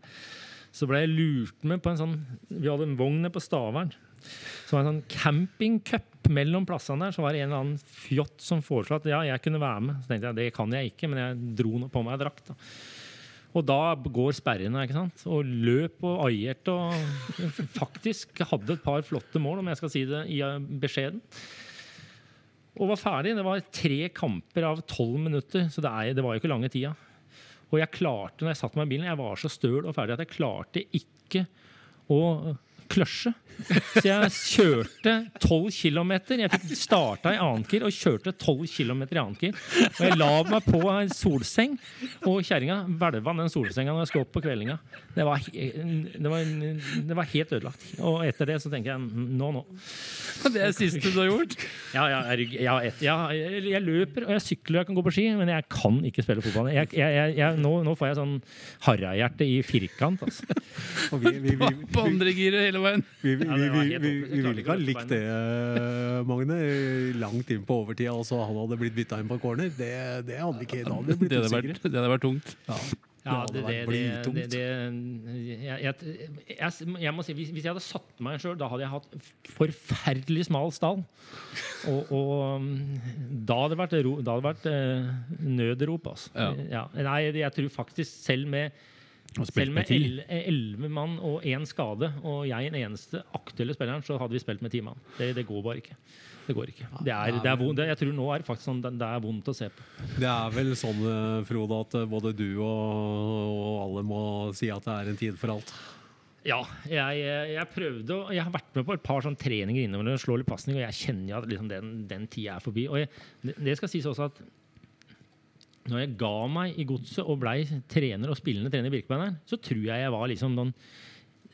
[0.74, 2.14] så ble jeg lurt med på en sånn
[2.50, 3.94] Vi hadde en vogn på Stavern.
[4.24, 7.16] Så var det en sånn campingcup mellom plassene der.
[7.16, 10.02] Så var det en eller annen fjott som foreslo at ja, jeg kunne være med.
[10.02, 12.52] Så tenkte jeg det kan jeg ikke, men jeg dro på meg drakt.
[12.52, 12.58] da.
[13.54, 15.26] Og da går sperrene, ikke sant?
[15.30, 16.96] Og løp og aierte og
[17.82, 21.22] faktisk hadde et par flotte mål, om jeg skal si det i eh, beskjeden.
[22.82, 23.36] Og var ferdig.
[23.38, 26.72] Det var tre kamper av tolv minutter, så det, er, det var jo ikke lange
[26.74, 26.96] tida.
[27.70, 30.16] Og jeg klarte, når jeg satte meg i bilen, jeg var så støl og ferdig
[30.16, 31.46] at jeg klarte ikke
[32.14, 32.22] å
[32.92, 33.34] kløsje.
[33.94, 36.14] Så jeg kjørte 12 km.
[36.42, 39.60] Jeg fikk starta i annenkier og kjørte 12 km i annenkier.
[39.88, 41.78] Og jeg la meg på en solseng,
[42.28, 44.78] og kjerringa hvelva den solsenga når jeg skulle opp på kveldinga.
[45.14, 46.54] Det var, det, var,
[47.10, 47.86] det var helt ødelagt.
[48.02, 49.64] Og etter det så tenker jeg nå, nå.
[50.44, 51.56] Det er det siste du har gjort?
[51.94, 54.98] Ja, ja, jeg, ja, et, ja, jeg, jeg løper og jeg sykler og jeg kan
[54.98, 56.72] gå på ski, men jeg kan ikke spille fotball.
[56.74, 58.36] Jeg, jeg, jeg, jeg, nå, nå får jeg sånn
[58.88, 60.26] harrahjerte i firkant.
[60.26, 60.48] Altså.
[61.14, 63.06] Og vi, vi, vi, På vi, andre giret hele veien.
[63.22, 66.60] vi, vi, vi, vi, vi, vi ville ikke ha likt det, eh, Magne.
[67.22, 69.72] Langt inn på overtida, Altså, han hadde blitt bytta inn på corner.
[69.78, 69.94] Det,
[70.28, 70.84] det hadde vi ikke.
[70.90, 71.90] Da hadde vi Det blitt hadde vært, usikre.
[71.94, 72.56] det hadde vært tungt.
[72.68, 72.84] Ja.
[73.24, 74.00] Ja, det, det, det,
[74.36, 74.64] det, det
[75.64, 76.16] jeg, jeg,
[76.58, 79.14] jeg, jeg må si, hvis, hvis jeg hadde satt meg sjøl, da hadde jeg hatt
[79.54, 81.00] forferdelig smal stall.
[81.88, 82.68] Og, og um,
[83.48, 85.08] da hadde det vært, ro, da hadde det vært eh,
[85.56, 86.34] nødrop, altså.
[86.36, 86.50] Ja.
[86.74, 86.84] Ja.
[87.08, 88.76] Nei, jeg tror faktisk selv med
[89.34, 94.20] Selv med med elleve mann og én skade, og jeg den eneste aktuelle spilleren, så
[94.22, 95.00] hadde vi spilt med ti mann.
[95.18, 95.96] Det, det går bare ikke.
[96.46, 96.86] Det går ikke.
[97.08, 97.78] Det er, det er vondt.
[97.80, 99.82] Det- Jeg tror nå er det faktisk sånn det er vondt å se på.
[100.20, 104.22] Det er vel sånn, eh, Frode, at eh, både du og, og alle må
[104.54, 105.74] si at det er en tid for alt.
[106.44, 106.58] Ja,
[106.92, 107.22] jeg,
[107.56, 110.42] jeg prøvde å Jeg har vært med på et par sånn treninger innover og slår
[110.42, 112.84] litt pasning, og jeg kjenner jo at liksom den, den tida er forbi.
[112.92, 113.08] Og jeg,
[113.48, 114.42] det, det skal sies også at
[115.90, 117.58] når jeg ga meg i godset og blei
[117.92, 120.76] trener og spillende trener i Birkebeineren, så tror jeg jeg var liksom noen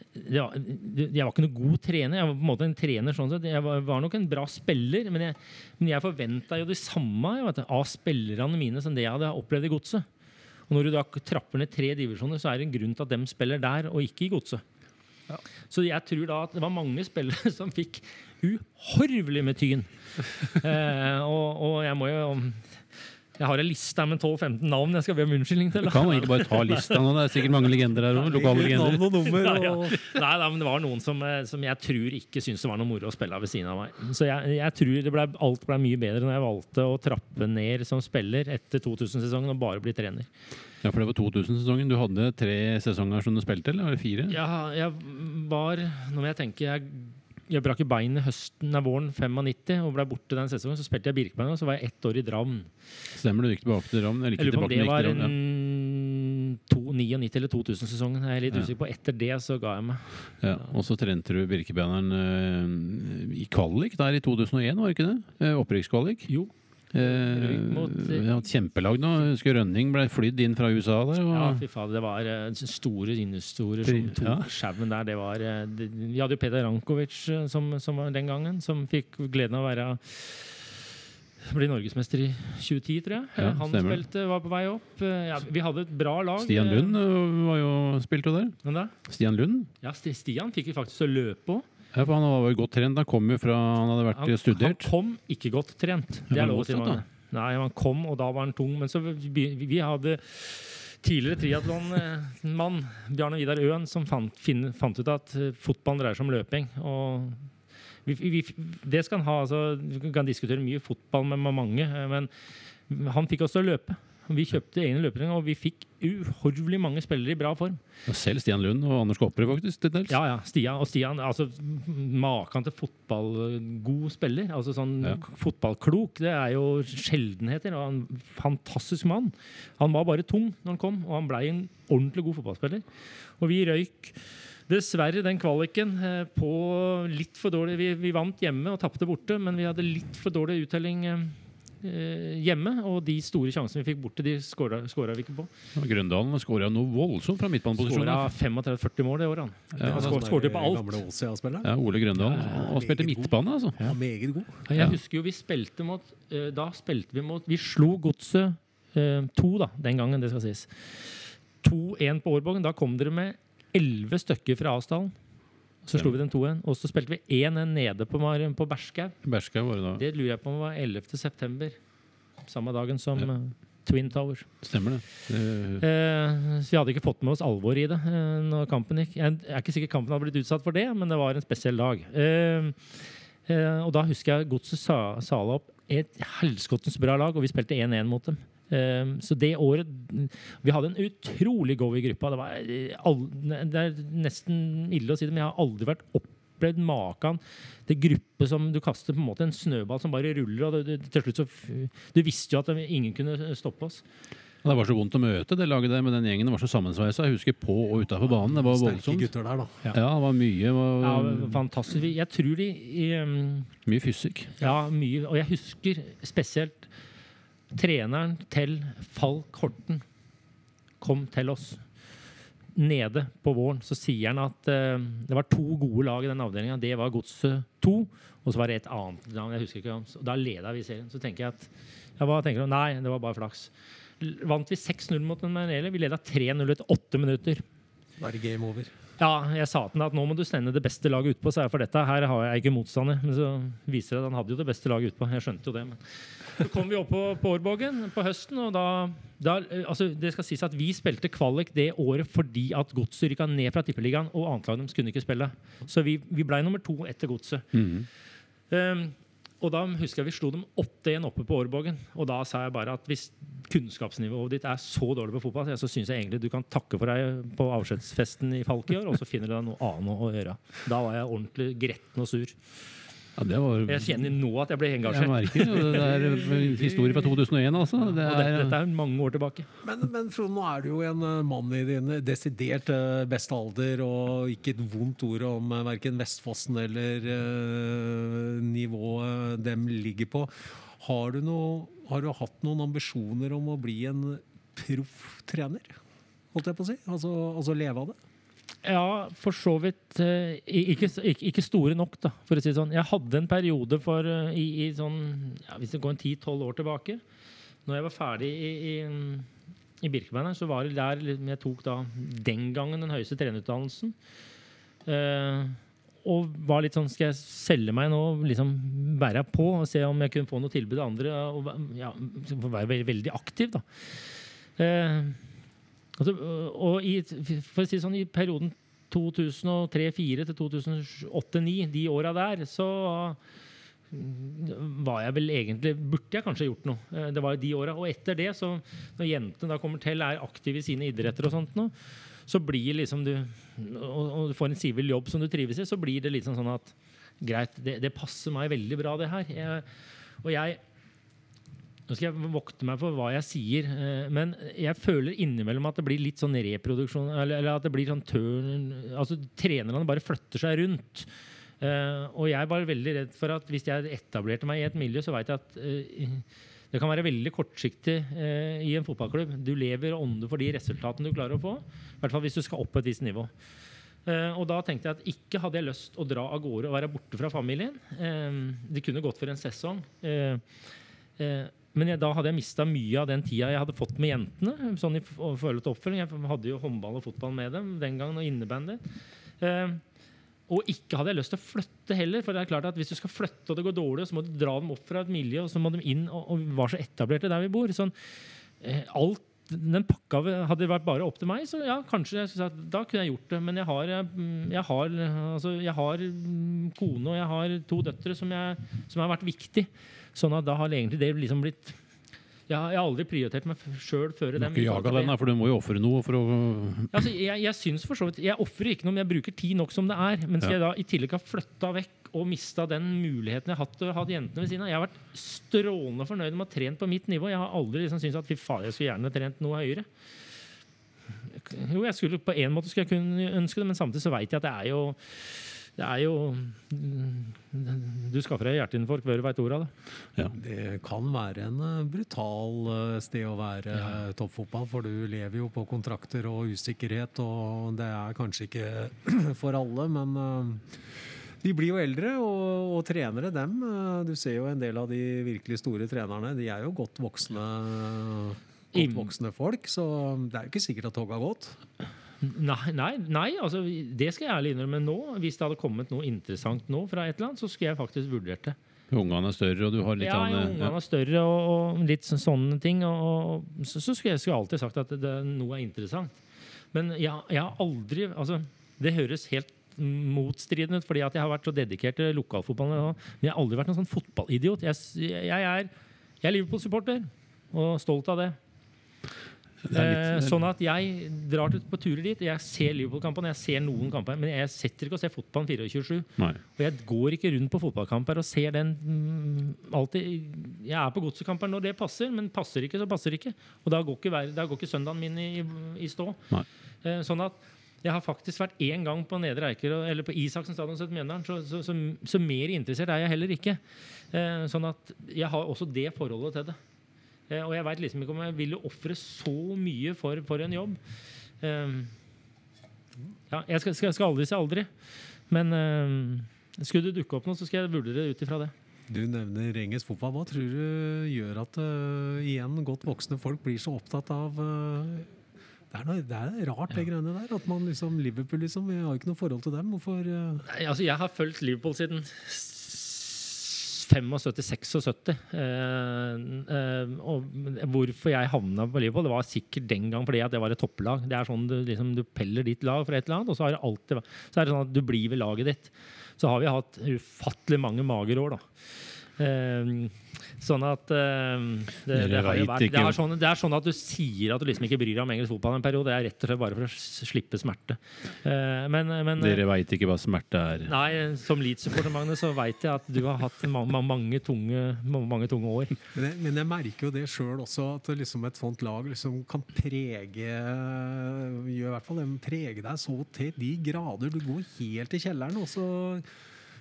[0.10, 2.18] det var, jeg var ikke noe god trener.
[2.18, 3.46] Jeg var på en måte en trener sånn sett.
[3.46, 5.36] Jeg var, var nok en bra spiller, men jeg,
[5.78, 9.30] men jeg forventa jo det samme jeg vet, av spillerne mine som det jeg hadde
[9.38, 10.26] opplevd i godset.
[10.68, 13.14] Og når du da trapper ned tre divisjoner, så er det en grunn til at
[13.14, 14.66] de spiller der og ikke i godset.
[15.70, 18.02] Så jeg tror da at det var mange spillere som fikk
[18.42, 19.86] uhorvelig med tyn.
[20.60, 22.24] Eh, og, og jeg må jo
[23.40, 25.86] Jeg har en liste her med 12-15 navn jeg skal be om unnskyldning til.
[25.88, 27.14] Du kan egentlig bare ta lista nå.
[27.16, 28.28] Det er sikkert mange legender her òg.
[28.36, 28.98] Lokale legender.
[28.98, 29.48] Navn og nummer.
[29.64, 29.72] Ja.
[29.72, 32.72] Og, Nei, nei, men det var noen som, eh, som jeg tror ikke syntes det
[32.72, 34.02] var noe moro å spille ved siden av meg.
[34.18, 37.48] Så jeg, jeg tror det ble, alt ble mye bedre når jeg valgte å trappe
[37.56, 40.28] ned som spiller etter 2000-sesongen og bare bli trener.
[40.84, 41.90] Ja, for det var 2000-sesongen.
[41.92, 44.28] Du hadde tre sesonger som du spilte, eller var det fire?
[44.36, 44.94] Ja, jeg
[45.52, 45.80] var
[46.12, 46.86] Nå må jeg tenke jeg,
[47.50, 50.78] jeg brakk beinet høsten av våren 95 og ble borte den sesongen.
[50.78, 52.60] Så spilte jeg Birkebeiner, og så var jeg ett år i Drammen.
[53.18, 54.26] Stemmer du gikk tilbake til Drammen?
[54.28, 58.22] Eller Jeg lurer på om det var en to- 99 eller 2000-sesongen.
[58.28, 58.62] Jeg er litt Ja.
[58.62, 58.90] usikker på.
[58.90, 59.98] Etter det så ga jeg meg.
[60.44, 60.56] ja.
[60.74, 65.24] Og så trente du Birkebeineren eh, i kvalik der i 2001, var det ikke det?
[65.48, 66.26] Eh, Opprykkskvalik.
[66.30, 66.48] Jo.
[66.98, 69.12] Eh, hatt kjempelag nå.
[69.30, 71.22] Husker Rønning ble flydd inn fra USA der.
[71.22, 71.94] Og, Ja, fy faen.
[71.94, 74.38] Det var eh, store investorer som tok ja.
[74.50, 75.10] sjauen der.
[75.12, 78.62] Det var, eh, det, vi hadde jo Peter Rankovic eh, som, som var den gangen,
[78.66, 79.90] som fikk gleden av å være
[81.56, 82.28] bli norgesmester i
[82.62, 83.26] 2010, tror jeg.
[83.40, 83.96] Ja, Han stemmer.
[83.96, 85.02] spilte, var på vei opp.
[85.02, 86.44] Eh, Ja, vi hadde et bra lag.
[86.44, 87.72] Stian eh, Lund eh, var jo,
[88.06, 88.90] spilte jo der.
[89.10, 89.66] Stian Lund.
[89.86, 91.64] Ja, Stian fikk vi faktisk å løpe òg.
[91.96, 93.00] Ja, for han var jo godt trent.
[93.02, 96.22] Han kom jo fra Han hadde vært Han, han kom ikke godt trent.
[96.30, 96.78] Det er lov å si.
[97.36, 98.76] Nei, han kom, og da var han tung.
[98.80, 100.18] Men så vi, vi hadde
[101.06, 106.26] tidligere triatlonmann Bjarne Vidar Øen som fant, finn, fant ut at eh, fotballen dreier seg
[106.26, 106.68] om løping.
[106.84, 107.30] Og
[108.10, 108.42] vi, vi,
[108.84, 109.38] det skal han ha.
[109.46, 112.30] Altså, vi kan diskutere mye fotball med mange, eh, men
[113.16, 113.96] han fikk oss til å løpe.
[114.30, 117.74] Vi kjøpte egne løpere, og vi fikk uhorvelig mange spillere i bra form.
[118.08, 119.82] Og Selv Stian Lund og Anders Kopperud, faktisk.
[119.82, 120.12] til dels.
[120.14, 120.36] Ja, ja.
[120.46, 121.48] Stian, og Stian, altså
[121.90, 124.52] Maken til fotballgod spiller.
[124.54, 125.16] altså sånn Ja.
[125.42, 127.74] Fotballklok, det er jo sjeldenheter.
[127.74, 129.32] og En fantastisk mann.
[129.80, 132.84] Han var bare tung når han kom, og han blei en ordentlig god fotballspiller.
[133.42, 134.14] Og vi røyk
[134.70, 139.40] dessverre den kvaliken eh, på litt for dårlig Vi, vi vant hjemme og tapte borte,
[139.42, 141.24] men vi hadde litt for dårlig uttelling eh,
[141.82, 142.74] hjemme.
[142.84, 144.82] Og de store sjansene vi fikk borte, de skåra
[145.16, 145.46] vi ikke på.
[145.76, 148.10] Ja, Grøndalen skåra noe voldsomt fra midtbaneposisjonen.
[148.10, 148.78] Skåra da.
[148.80, 149.44] 35-40 mål det året.
[149.46, 149.80] han.
[149.80, 150.80] Ja, han skår- skårte jo på alt.
[150.82, 151.04] Gamle
[151.66, 152.40] Ja, Ole Grøndalen.
[152.40, 153.74] Ja, Og spilte midtbane, altså.
[153.80, 154.44] Ja, meget god.
[154.70, 156.02] Ja, Jeg husker jo vi spilte mot
[156.32, 158.54] eh, Da spilte vi mot Vi slo Godset
[158.96, 160.68] eh, to, da, den gangen, det skal sies.
[161.68, 162.64] 2-1 på Årbogen.
[162.64, 163.36] Da kom dere med
[163.76, 165.12] elleve stykker fra Asdalen.
[165.90, 166.62] Så slo vi den 2-1.
[166.70, 169.10] Og så spilte vi 1-1 nede på, på Berskau.
[169.26, 169.98] Det.
[170.04, 171.18] Det lurer jeg på om var 11.
[171.18, 171.74] september.
[172.50, 173.34] Samme dagen som Ja.
[173.34, 174.38] eh, Twin Tower.
[174.62, 175.02] Stemmer det.
[175.30, 175.90] det.
[175.90, 179.16] Eh, så vi hadde ikke fått med oss alvoret i det eh, når kampen gikk.
[179.18, 181.80] Jeg er ikke sikker kampen hadde blitt utsatt for det, men det var en spesiell
[181.82, 182.04] dag.
[182.14, 182.70] Eh,
[183.50, 187.50] eh, og da husker jeg Godset sa, sala opp et helskottens bra lag, og vi
[187.50, 188.38] spilte 1-1 mot dem.
[188.70, 189.88] Eh, så det året
[190.62, 192.34] Vi hadde en utrolig go i gruppa.
[192.34, 193.96] Det, var, eh, det er
[194.28, 197.40] nesten ille å si det, men jeg har aldri vært opplevd maken
[197.90, 200.68] til gruppe som du kaster på en måte en snøball som bare ruller.
[200.68, 201.48] og det, det, til slutt så
[202.14, 204.04] Du visste jo at ingen kunne stoppe oss.
[204.60, 206.50] Det var så vondt å møte det laget der med den gjengen.
[206.50, 207.26] Det var så sammensveisa.
[207.26, 208.58] Jeg husker på og utafor banen.
[208.60, 209.22] Det var Sterke voldsomt.
[209.24, 209.68] gutter der, da.
[209.86, 211.14] Ja, det var mye, Var, Ja,
[211.54, 212.04] fantastisk.
[212.04, 213.38] Jeg tror de i, um,
[213.88, 214.44] mye fysikk.
[214.60, 215.24] Ja, mye.
[215.30, 216.90] Og jeg husker spesielt
[217.78, 218.80] treneren til
[219.18, 220.02] Falk Horten
[221.04, 221.74] kom til oss
[222.80, 223.82] nede på våren.
[223.86, 224.98] Så sier han at eh,
[225.28, 226.80] det var to gode lag i den avdelinga.
[226.82, 227.96] Det var Godset 2,
[228.44, 229.56] og så var det et annet navn.
[229.56, 229.98] Jeg husker ikke.
[230.10, 231.10] Så Da leda vi serien.
[231.12, 231.68] Så tenker jeg at
[232.20, 232.72] ja, Hva tenker du?
[232.72, 233.68] Nei, det var bare flaks.
[234.48, 235.92] Vant vi 6-0 mot Manele.
[235.94, 237.62] Vi leda 3-0 etter åtte minutter.
[238.18, 238.88] Da er det game over.
[239.20, 241.66] Ja, jeg sa til ham at nå må du sende det beste laget utpå, sa
[241.66, 243.20] jeg, for dette her har jeg ikke motstander.
[243.24, 243.50] Men så
[243.92, 245.28] viser det at han hadde jo det beste laget utpå.
[245.34, 245.86] Jeg skjønte jo det.
[245.90, 245.98] Men.
[246.60, 248.86] Så kom vi opp på, på Årbogen på høsten, og da,
[249.44, 253.48] da altså Det skal sies at vi spilte kvalik det året fordi at Godset rykka
[253.52, 255.52] ned fra Tippeligaen, og annetlaget deres kunne ikke spille.
[255.88, 257.76] Så vi, vi blei nummer to etter Godset.
[257.76, 258.06] Mhm.
[258.70, 259.10] Um,
[259.60, 261.98] og da husker jeg vi slo dem 8-1 oppe på Årbogen.
[262.16, 263.28] Og da sa jeg bare at hvis
[263.70, 267.12] kunnskapsnivået ditt er så dårlig på fotball, så syns jeg egentlig du kan takke for
[267.12, 270.32] deg på avskjedsfesten i Falk i år, og så finner du deg noe annet å
[270.34, 270.56] gjøre.
[270.88, 272.56] Da var jeg ordentlig gretten og sur.
[273.38, 275.24] Ja, det var, Jeg kjenner nå at jeg ble engasjert.
[275.24, 275.84] jeg merker det.
[276.50, 278.00] Det er historie fra 2001, altså.
[278.02, 279.66] Det Og dette, er, dette er mange år tilbake.
[279.88, 283.56] Men, men Frode, nå er du jo en eh, mann i din desidert eh, beste
[283.56, 290.30] alder, og ikke et vondt ord om uh, verken Vestfossen eller uh, nivået dem ligger
[290.36, 290.46] på.
[291.08, 294.26] Har du, noe, har du hatt noen ambisjoner om å bli en
[294.80, 295.96] proff trener?
[296.56, 296.98] Holdt jeg på å si?
[297.08, 298.29] Altså, altså leve av det?
[298.80, 302.78] Ja, for så vidt eh, ikke, ikke, ikke store nok, da, for å si det
[302.78, 302.94] sånn.
[302.96, 305.18] Jeg hadde en periode for eh, i, i sånn
[305.66, 307.18] ja, Hvis det går en 10-12 år tilbake,
[307.90, 308.96] når jeg var ferdig i, i,
[310.08, 311.98] i Birkebeiner, så var det der liksom jeg tok da
[312.48, 314.16] den gangen den høyeste trenerutdannelsen.
[315.10, 315.68] Eh,
[316.30, 318.74] og var litt sånn Skal jeg selge meg nå, liksom
[319.22, 321.36] være på og se om jeg kunne få noe tilbud av andre?
[321.52, 321.70] Og
[322.00, 322.14] ja,
[322.64, 323.84] være veldig, aktiv, da.
[324.80, 325.49] Eh,
[326.20, 326.36] Altså,
[326.76, 327.16] og i,
[327.64, 328.74] for å si sånn, i perioden
[329.14, 332.88] 2003-2004 til 2008-2009, de åra der, så
[334.12, 337.00] mm, var jeg vel egentlig Burde jeg kanskje gjort noe.
[337.16, 337.96] Eh, Det var de åra.
[337.98, 338.76] Og etter det, så
[339.18, 341.88] når jentene da kommer til, er aktive i sine idretter og sånt nå,
[342.50, 343.34] så blir liksom du
[343.80, 346.74] og du får en sivil jobb som du trives i, så blir det liksom sånn
[346.74, 346.94] at
[347.40, 349.46] Greit, det, det passer meg veldig bra, det her.
[349.48, 349.84] Jeg,
[350.42, 350.74] og jeg
[352.10, 356.00] nå skal jeg vokte meg for hva jeg sier, eh, men jeg føler innimellom at
[356.00, 360.64] det blir litt sånn reproduksjon Eller, at det blir sånn turn Altså trenerne bare flytter
[360.64, 361.26] seg rundt.
[361.80, 365.22] Eh, og jeg var veldig redd for at hvis jeg etablerte meg i et miljø,
[365.24, 366.34] så veit jeg at eh,
[366.90, 368.16] det kan være veldig kortsiktig
[368.82, 369.52] i en fotballklubb.
[369.62, 371.76] Du lever og ånder for de resultatene du klarer å få.
[371.78, 373.44] I hvert fall hvis du skal opp på et visst nivå.
[374.28, 376.96] Eh, og da tenkte jeg at ikke hadde jeg lyst å dra av gårde og
[376.98, 377.96] være borte fra familien.
[378.18, 378.60] Eh,
[378.92, 380.02] det kunne gått for en sesong.
[380.22, 380.58] Eh,
[382.00, 384.94] men jeg, da hadde jeg mista mye av den tida jeg hadde fått med jentene.
[385.02, 386.22] sånn i forhold til oppfølging.
[386.24, 388.96] Jeg hadde jo håndball og fotball med dem den gangen, og innebandy.
[389.66, 389.98] Eh,
[390.70, 392.46] og ikke hadde jeg lyst til å flytte heller.
[392.46, 394.46] For det er klart at hvis du skal flytte og det går dårlig, så må
[394.46, 396.94] du dra dem opp fra et miljø, og så må de inn og, og var
[396.94, 397.94] så etablerte der vi bor.
[397.96, 398.14] Sånn,
[398.86, 402.70] eh, alt den pakka hadde det vært bare opp til meg, så ja, kanskje jeg
[402.92, 403.62] da kunne jeg gjort det.
[403.68, 404.36] Men jeg har, eh,
[404.74, 405.18] jeg har,
[405.56, 408.54] altså, jeg har mm, kone og jeg har to døtre som,
[409.08, 409.86] som har vært viktig.
[410.38, 411.94] Sånn at da har egentlig det liksom blitt
[412.70, 415.50] Jeg har, jeg har aldri prioritert meg sjøl før du må ikke jage den, for
[415.50, 416.42] du må jo ofre noe for å
[417.10, 419.74] Altså, jeg, jeg syns for så vidt Jeg ofrer ikke noe, men jeg bruker tid
[419.80, 420.44] nok som det er.
[420.46, 420.78] Men skal Ja.
[420.78, 424.12] jeg da i tillegg ha flytta vekk og mista den muligheten jeg har hatt til
[424.12, 427.00] å ha jentene ved siden av Jeg har vært strålende fornøyd med å ha trent
[427.02, 427.50] på mitt nivå.
[427.50, 430.06] Jeg har aldri liksom syntes at fy faen, jeg skulle gjerne trent noe høyere.
[431.90, 434.54] Jo, jeg skulle på en måte skulle jeg kunne ønske det, men samtidig så veit
[434.54, 435.02] jeg at det er jo
[436.00, 436.34] det er jo
[438.32, 440.46] Du skaffer deg hjerteinfarkt før du veit ordet av det.
[440.64, 444.12] Det kan være en eh, brutal eh, sted å være ja.
[444.40, 448.88] toppfotball, for du lever jo på kontrakter og usikkerhet, og det er kanskje ikke
[449.62, 450.72] for alle, men eh,
[451.66, 455.10] de blir jo eldre, og, og trenere, dem eh, Du ser jo en del av
[455.12, 457.68] de virkelig store trenerne, de er jo godt voksne
[458.90, 460.04] Godt voksne folk, så
[460.50, 461.68] det er jo ikke sikkert at toget har gått.
[462.40, 465.18] Nei, nei, nei altså, det skal jeg ærlig innrømme nå.
[465.44, 468.32] Hvis det hadde kommet noe interessant nå fra et eller annet, så skulle jeg faktisk
[468.32, 468.76] vurdert det.
[469.10, 472.04] Ungene er større, og du har litt ja, jo, eh, ungene er større og, og
[472.08, 473.02] litt sånne ting.
[473.08, 476.46] Og, og så, så skulle jeg skulle alltid sagt at det, noe er interessant.
[476.96, 478.58] Men jeg, jeg har aldri altså,
[478.98, 483.18] Det høres helt motstridende ut, fordi at jeg har vært så dedikert til lokalfotballen.
[483.42, 484.86] Men jeg har aldri vært noen sånn fotballidiot.
[484.88, 485.90] Jeg, jeg, jeg, er,
[486.40, 487.26] er Liverpool-supporter
[487.76, 488.50] og stolt av det.
[489.84, 492.40] Litt- Eh, sånn at jeg drar til, på turer dit.
[492.42, 496.24] Jeg ser Liverpool-kampene, jeg ser noen kamper, men jeg setter ikke og ser fotballen 24-7.
[496.78, 500.22] Og jeg går ikke rundt på fotballkamper og ser den mm, alltid
[500.86, 503.54] Jeg er på godsekamper når det passer, men passer ikke, så passer ikke.
[503.86, 505.64] Og da går ikke, hver- da går ikke søndagen min i,
[506.04, 506.34] i stå.
[507.06, 507.54] Eh, sånn at
[508.04, 510.96] jeg har faktisk vært én gang på Nedre Eiker eller på Isaksen stadion
[511.44, 513.78] så, så, så, så mer interessert er jeg heller ikke.
[514.32, 516.76] Eh, sånn at jeg har også det forholdet til det.
[517.50, 520.78] Eh, og jeg veit liksom ikke om jeg ville ofre så mye for, for en
[520.78, 520.96] jobb.
[521.66, 521.98] Eh,
[523.50, 524.86] ja, jeg skal, skal, skal aldri si aldri.
[525.54, 528.70] Men eh, skulle det dukke opp noe, så skal jeg vurdere det ut ifra det.
[529.10, 530.36] Du nevner engelsk fotball.
[530.36, 535.08] Hva tror du gjør at uh, igjen godt voksne folk blir så opptatt av uh,
[535.90, 537.56] det, er noe, det er rart, det greiene der.
[537.58, 538.86] At man liksom Liverpool, liksom.
[538.86, 539.96] Vi har jo ikke noe forhold til dem.
[539.96, 540.60] Hvorfor uh...
[540.70, 542.22] Nei, altså jeg har fulgt Liverpool siden
[544.10, 545.32] 75-76.
[545.54, 547.46] Eh, og
[547.94, 550.82] hvorfor jeg havna på Liverpool, det var sikkert den gang fordi at det var et
[550.82, 551.28] topplag.
[551.30, 553.68] Det er sånn Du, liksom, du peller ditt lag fra et eller annet, og så,
[553.68, 555.92] har det alltid, så er det sånn at du blir ved laget ditt.
[556.40, 558.62] Så har vi hatt ufattelig mange magerår, da.
[559.40, 559.92] Eh,
[560.60, 561.62] sånn at eh,
[562.04, 564.62] det, det, har jo vært, det, er sånn, det er sånn at du sier at
[564.62, 566.10] du liksom ikke bryr deg om engelsk fotball en periode.
[566.10, 567.98] Det er rett og slett bare for å slippe smerte.
[568.44, 570.86] Eh, men, men Dere veit ikke hva smerte er.
[570.92, 574.84] Nei, som Leeds-supporter, Magne, så veit jeg at du har hatt ma ma mange, tunge,
[575.08, 575.96] ma mange tunge år.
[576.18, 579.42] Men jeg, men jeg merker jo det sjøl også, at liksom et sånt lag liksom
[579.50, 584.32] kan prege gjør i hvert fall det, prege deg så til de grader.
[584.34, 585.88] Du går helt i kjelleren, og så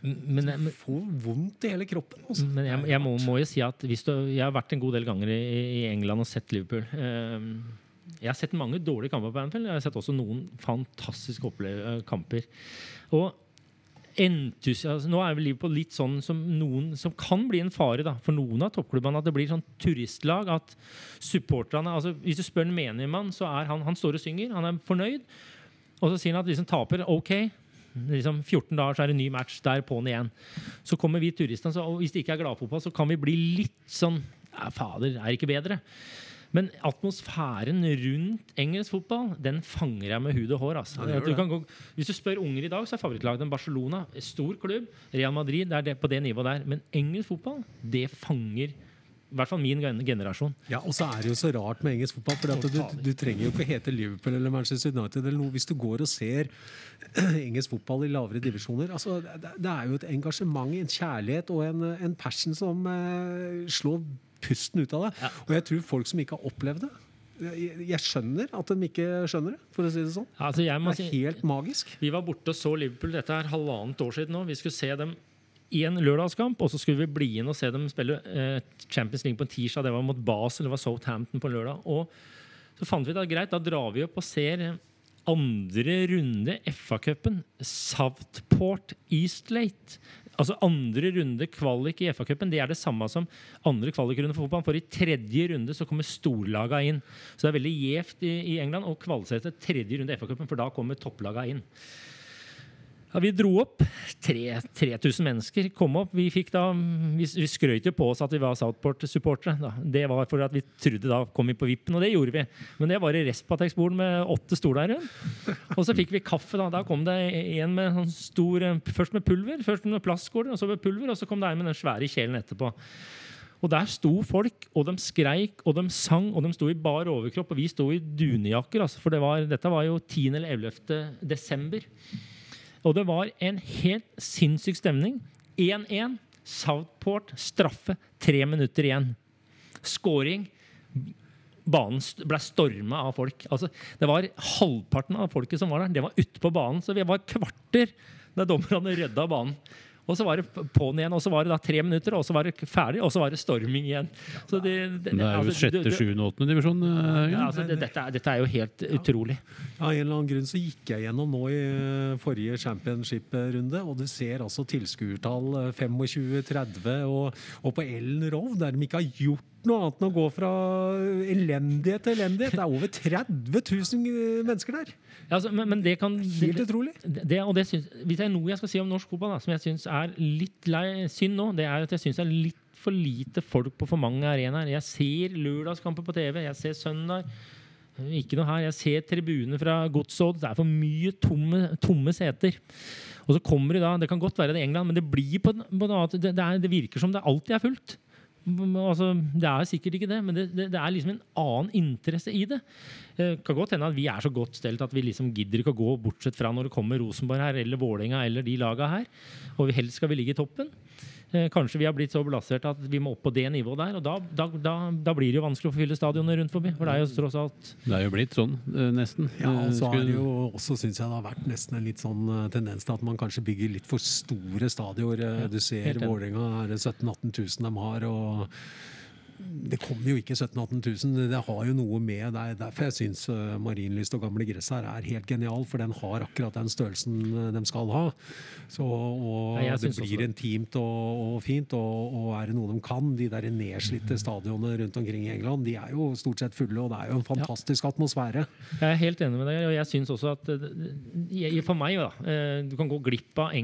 [0.03, 2.22] Men, men, får vondt i hele kroppen.
[2.28, 2.46] Også.
[2.55, 4.99] Men jeg, jeg må, må jo si at hvis du, jeg har vært en god
[4.99, 5.42] del ganger i,
[5.80, 6.86] i England og sett Liverpool.
[6.94, 7.51] Eh,
[8.18, 9.68] jeg har sett mange dårlige kamper på Anfield.
[9.68, 12.46] Jeg har sett også noen fantastiske opple- kamper.
[13.14, 13.30] Og
[14.18, 18.16] entusiasme Nå er vel Liverpool litt sånn som noen som kan bli en fare da,
[18.24, 19.20] for noen av toppklubbene.
[19.20, 20.51] At det blir sånn turistlag.
[20.51, 20.74] At
[21.22, 24.55] supporterne altså Hvis du spør en menigmann, så er han, han står og synger.
[24.57, 25.26] Han er fornøyd.
[25.99, 27.32] Og så sier han at de som taper, OK.
[28.11, 29.59] Liksom 14 dager så er det en ny match.
[29.64, 30.30] Der på'n igjen.
[30.86, 33.36] Så kommer vi turistene, så, og hvis det ikke er gladfotball, så kan vi bli
[33.59, 34.20] litt sånn
[34.53, 35.78] ja, Fader, er ikke bedre?
[36.57, 40.80] Men atmosfæren rundt engelsk fotball den fanger jeg med hud og hår.
[40.80, 41.05] Altså.
[41.11, 41.61] Ja, du kan gå,
[41.96, 44.07] hvis du spør unger i dag, så er favorittlaget dem Barcelona.
[44.24, 44.88] Stor klubb.
[45.12, 46.64] Real Madrid det er det, på det nivået der.
[46.64, 48.72] Men engelsk fotball, det fanger
[49.28, 50.54] i hvert fall min generasjon.
[50.72, 52.38] Ja, og så er det jo så rart med engelsk fotball.
[52.40, 55.52] For at du, du trenger jo ikke å hete Liverpool eller Manchester United eller noe
[55.52, 56.48] hvis du går og ser
[57.46, 58.94] engelsk fotball i lavere divisjoner.
[58.96, 64.00] Altså, det, er jo et engasjement, en kjærlighet og en, en passion som eh, slår
[64.44, 65.28] pusten ut av deg.
[65.44, 66.94] Og jeg tror folk som ikke har opplevd det
[67.38, 70.26] jeg, skjønner at de ikke skjønner det, for å si det sånn.
[70.42, 71.92] Altså, Det er helt magisk.
[72.00, 74.44] vi var borte og så Liverpool dette er halvannet år siden nå.
[74.48, 75.14] Vi skulle se dem
[75.74, 78.58] i en lørdagskamp, og så skulle vi bli inn og se dem spille eh,
[78.88, 79.84] Champions League på en tirsdag.
[79.86, 81.82] Det var mot Basel, det var Southampton på lørdag.
[81.84, 82.08] Og
[82.78, 84.64] så fant vi det greit, da drar vi opp og ser
[85.28, 87.42] andre runde FA-cupen.
[87.60, 89.98] Southport Eastlate.
[90.38, 92.50] Altså andre runde kvalik i FA-cupen.
[92.52, 93.26] Det er det samme som
[93.66, 94.64] andre kvalikrunde for fotball.
[94.64, 97.02] For i tredje runde så kommer storlaga inn.
[97.34, 100.48] Så det er veldig gjevt i, i England å kvalifisere til tredje runde i FA-cupen,
[100.48, 101.64] for da kommer topplaga inn.
[103.09, 103.80] Ja, vi dro opp.
[104.20, 106.11] Tre- 3000 mennesker kom opp.
[106.12, 109.70] Vi, fikk da, vi, vi skrøt jo på oss at vi var Southport-supportere.
[109.88, 112.42] Det var for at vi trodde da kom vi på vippen, og det gjorde vi.
[112.82, 114.92] Men det var i Respatex-bord med åtte stoler.
[115.78, 116.61] Og så fikk vi kaffe.
[116.61, 117.16] Da Da kom det
[117.62, 121.09] en med sånn stor eh, Først med pulver, først med plastskåler, og så med pulver,
[121.09, 122.72] og så kom det en med den svære kjelen etterpå.
[123.59, 127.09] Og der sto folk, og de skreik, og de sang, og de sto i bar
[127.11, 128.84] overkropp, og vi sto i dunjakker.
[128.84, 130.28] Altså, for det var, dette var jo 10.
[130.38, 130.98] eller 11.
[131.26, 131.88] desember.
[132.89, 135.18] Og det var en helt sinnssyk stemning.
[135.61, 136.16] 1-1.
[136.49, 137.99] Southport straffe.
[138.22, 139.11] Tre minutter igjen.
[139.84, 140.47] Skåring.
[141.68, 143.45] Banen ble storma av folk.
[143.53, 143.68] Altså,
[144.01, 146.80] det var Halvparten av folket som var der, det var ute på banen.
[146.84, 147.93] Så vi var kvarter
[148.39, 149.53] da dommerne rydda banen.
[150.09, 152.32] Og så var det på'n igjen, og så var det da tre minutter, og så
[152.32, 154.09] var det ferdig, og så var det storming igjen.
[154.48, 154.72] Så det,
[155.04, 156.80] det, Det er jo altså, sjette, sjuende, åttende divisjon.
[156.88, 159.36] eh, Ja, altså, det, dette, er, dette er jo helt utrolig.
[159.78, 163.98] Av en eller annen grunn så gikk jeg gjennom nå i eh, forrige championship-runde, og
[164.00, 169.12] du ser altså tilskuertall eh, 25-30, og, og på Ellen Rov, der de ikke har
[169.20, 170.52] gjort noe annet enn å gå fra
[171.34, 172.56] elendighet til elendighet.
[172.56, 174.94] Det er over 30 000 mennesker der.
[175.28, 176.94] Ja, altså, men, men det kan Helt utrolig.
[177.02, 179.36] det, det, og det synes, Hvis det er noe jeg skal si om norsk fotball
[179.44, 182.32] som jeg syns er litt lei, synd nå, det er at jeg syns det er
[182.48, 184.70] litt for lite folk på for mange arenaer.
[184.70, 187.26] Jeg ser lørdagskamper på TV, jeg ser søndag.
[187.98, 188.64] Ikke noe her.
[188.68, 190.38] Jeg ser tribuner fra Godsodd.
[190.38, 192.58] Det er for mye tomme, tomme seter.
[193.26, 195.42] Og så kommer det da, Det kan godt være det er England, men det blir
[195.42, 196.14] på, på noe annet.
[196.22, 197.98] det, det, er, det virker som det alltid er fullt.
[198.49, 202.32] Altså, det er sikkert ikke det, men det, det, det er liksom en annen interesse
[202.34, 202.61] i det.
[203.18, 205.74] Det kan godt hende at vi er så godt stelt at vi liksom gidder ikke
[205.74, 209.09] å gå bortsett fra når det kommer Rosenborg her, eller Vålerenga eller de laga her.
[209.59, 210.70] Og helst skal vi ligge i toppen.
[211.32, 213.96] Eh, Kanskje vi har blitt så belastert at vi må opp på det nivået der.
[213.98, 216.72] Og da, da, da, da blir det jo vanskelig å fylle stadionet rundt forbi.
[216.78, 219.28] For det er jo tross alt Det er jo blitt sånn, eh, nesten.
[219.40, 221.88] Ja, og så har er det jo også, synes jeg det har vært nesten en
[221.88, 225.24] litt sånn eh, tendens til at man kanskje bygger litt for store stadioner.
[225.44, 226.00] Eh, Du ser.
[226.00, 228.48] Vålerenga er det 17 000-18 000 de har, og
[229.39, 231.28] det kommer jo ikke 17 000-18 000.
[231.30, 232.43] Det har jo noe med det.
[232.43, 235.93] er Derfor jeg syns uh, Marienlyst og Gamle Gress her er helt genial, for den
[235.95, 238.05] har akkurat den størrelsen eh, de skal ha.
[238.68, 240.28] Så, og Ja, det blir det.
[240.30, 244.74] intimt og, og fint, og, og er det noe de kan De der nedslitte stadionene
[244.82, 247.26] rundt omkring i England, de er jo stort sett fulle, og det er jo en
[247.26, 248.47] fantastisk atmosfære.
[248.80, 252.11] Jeg er helt enig med deg, og jeg syns også at eh, For meg, da.
[252.26, 253.55] eh, Du kan gå glipp av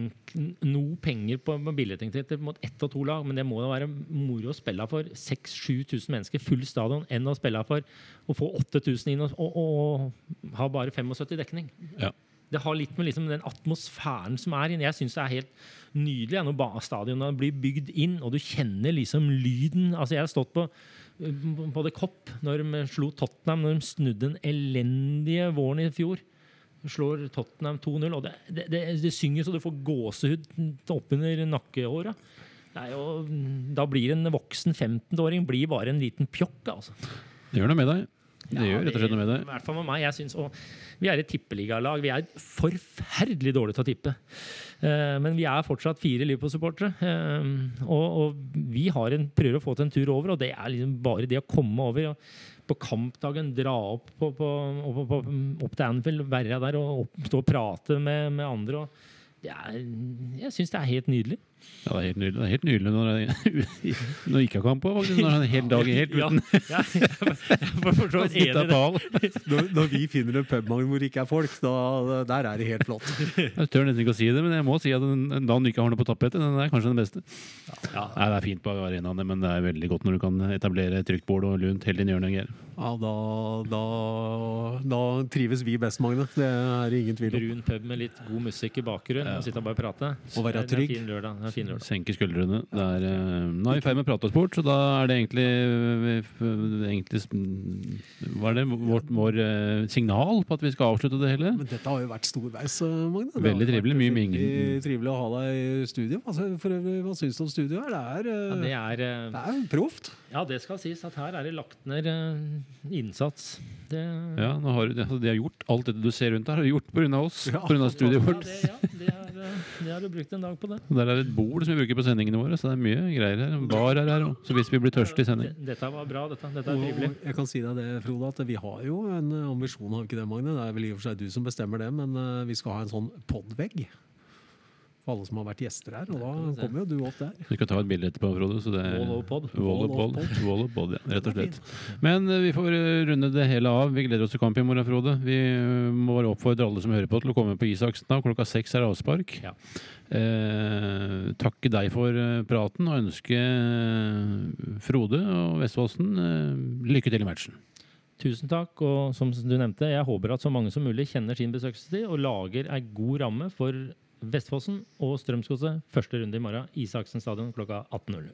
[0.65, 4.51] noe penger på billettinntekter mot ett og to lag, men det må da være moro
[4.51, 5.07] å spille for
[5.65, 7.85] 6000-7000 mennesker, full stadion, enn å spille for
[8.29, 11.71] å få 8000 inn og, og, og ha bare 75 dekning.
[12.01, 12.13] Ja.
[12.53, 14.87] det har litt med liksom den atmosfæren som er inne.
[14.87, 18.95] Jeg syns det er helt nydelig ja, når stadionet blir bygd inn, og du kjenner
[18.95, 19.95] liksom lyden.
[19.95, 20.69] Altså, jeg har stått på
[21.15, 26.19] på The Cop når de slo Tottenham, når de snudde den elendige våren i fjor.
[26.85, 30.49] Slår Tottenham 2-0, og det, det, det, det synger så du får gåsehud
[30.93, 32.13] oppunder nakkehåra.
[32.75, 33.29] Det og
[33.79, 36.95] da blir en voksen 15-åring blir bare en liten pjokk, altså.
[37.53, 38.05] Det gjør noe med deg.
[38.45, 39.45] Det Ja, gjør rett og slett noe med I deg.
[39.49, 40.01] hvert fall med meg.
[40.05, 40.59] Jeg synes, og
[41.01, 42.03] vi er et tippeligalag.
[42.05, 44.13] Vi er forferdelig dårlige til å tippe.
[44.85, 46.91] Eh, men vi er fortsatt fire Liverpool-supportere.
[47.01, 47.49] Eh,
[47.87, 50.75] og, og vi har en, prøver å få til en tur over, og det er
[50.75, 52.11] liksom bare det å komme over.
[52.13, 54.51] Og på kampdagen dra opp, på, på,
[54.91, 58.85] opp, opp, til Anfield, være der og opp, stå og prate med, med andre.
[58.85, 59.81] Og det er,
[60.45, 61.41] jeg syns det er helt nydelig.
[61.85, 62.39] Ja, det er helt nydelig.
[62.39, 63.97] Det er helt nydelig når, det,
[64.33, 65.19] når ikke har kamp på, faktisk.
[65.21, 66.41] Når er en hel dag helt uten
[66.71, 67.03] ja, jeg
[68.33, 69.31] jeg, enig.
[69.53, 71.75] Når, når vi finner en pubmagn hvor det ikke er folk, da,
[72.31, 73.11] der er det helt flott.
[73.37, 75.73] Jeg tør nesten ikke å si det, men jeg må si at den, dagen du
[75.73, 77.25] ikke har noe på tapetet, den er kanskje den beste.
[77.93, 78.09] Ja.
[78.17, 81.05] Nei, det er fint på arenaene, men det er veldig godt når du kan etablere
[81.05, 82.55] trygt bål og lunt helt inn i hjørnet.
[82.75, 83.13] Ja, da,
[83.71, 83.83] da,
[84.83, 85.01] da
[85.31, 86.27] trives vi best, Magne.
[86.35, 87.45] Det er det ingen tvil om.
[87.45, 90.11] Brun pub med litt god musikk i bakgrunnen og sitte og bare prate.
[90.35, 90.89] Og være trygg.
[90.91, 91.45] Det er en fin lørdag.
[91.55, 91.85] Fin lørdag.
[91.87, 92.63] Senker skuldrene.
[92.75, 94.77] Det er, eh, nå er vi i ferd med å prate oss bort, så da
[95.03, 95.45] er det egentlig,
[96.91, 97.21] egentlig
[98.35, 98.65] Hva er det?
[98.71, 101.53] Vårt, vår eh, signal på at vi skal avslutte det hele?
[101.59, 103.31] Men dette har jo vært storveis, eh, Magne.
[103.35, 104.83] Det Veldig trivelig, mye mingling.
[104.85, 106.21] Trivelig å ha deg i studio.
[106.27, 107.95] Altså, for øvrig, hva syns du om studio her?
[107.95, 110.11] Det er, Ja, det er, det er proft.
[110.33, 112.11] ja, det skal sies at her er det lagt ned
[112.91, 113.61] innsats.
[113.91, 114.03] Det,
[114.41, 116.71] Ja, nå har, altså, De har gjort alt dette du ser rundt her, har de
[116.73, 117.21] gjort pga.
[117.21, 117.47] oss.
[117.53, 117.61] Ja.
[117.61, 118.45] På grunn av studioet Ja, vårt.
[118.45, 120.79] det, ja, det, er, eh, det har du brukt en dag på det.
[120.89, 123.03] Og Der er et bord som vi bruker på sendingene våre, så det er mye
[123.19, 123.59] greier her.
[123.69, 126.27] Bar er her òg, så hvis vi blir tørste i sending Dette var bra.
[126.33, 127.11] Dette, dette er trivelig.
[127.25, 130.11] Jeg kan si deg det, Frode, at vi har jo en eh, ambisjon, har vi
[130.13, 130.55] ikke det, Magne?
[130.57, 132.79] Det er vel i og for seg du som bestemmer det, men eh, vi skal
[132.79, 133.85] ha en sånn podvegg.
[135.05, 137.33] For alle som har vært gjester her, og da kommer jo du opp der.
[137.51, 138.61] Vi skal ta et bilde etterpå, Frode.
[138.65, 139.51] Så det er of pod.
[139.53, 140.39] Wall of Wall of pod.
[140.47, 141.59] Wall of pod, ja, rett og slett.
[142.01, 143.93] Men eh, vi får eh, runde det hele av.
[143.93, 145.19] Vi gleder oss til kamp i morgen, Frode.
[145.27, 148.09] Vi eh, må bare oppfordre alle som hører på, til å komme på Isaksen.
[148.09, 148.23] da.
[148.25, 149.37] Klokka seks er avspark.
[149.45, 149.53] Ja.
[150.15, 152.17] Eh, takke deg for
[152.49, 153.39] praten og ønske
[154.85, 157.61] Frode og Vestfossen eh, lykke til i matchen.
[158.21, 158.81] Tusen takk.
[158.81, 162.23] Og som du nevnte, jeg håper at så mange som mulig kjenner sin besøkelsestid og
[162.23, 163.77] lager ei god ramme for
[164.33, 166.71] Vestfossen og Strømsgodset første runde i morgen.
[166.79, 168.31] Isaksen stadion klokka 18.00.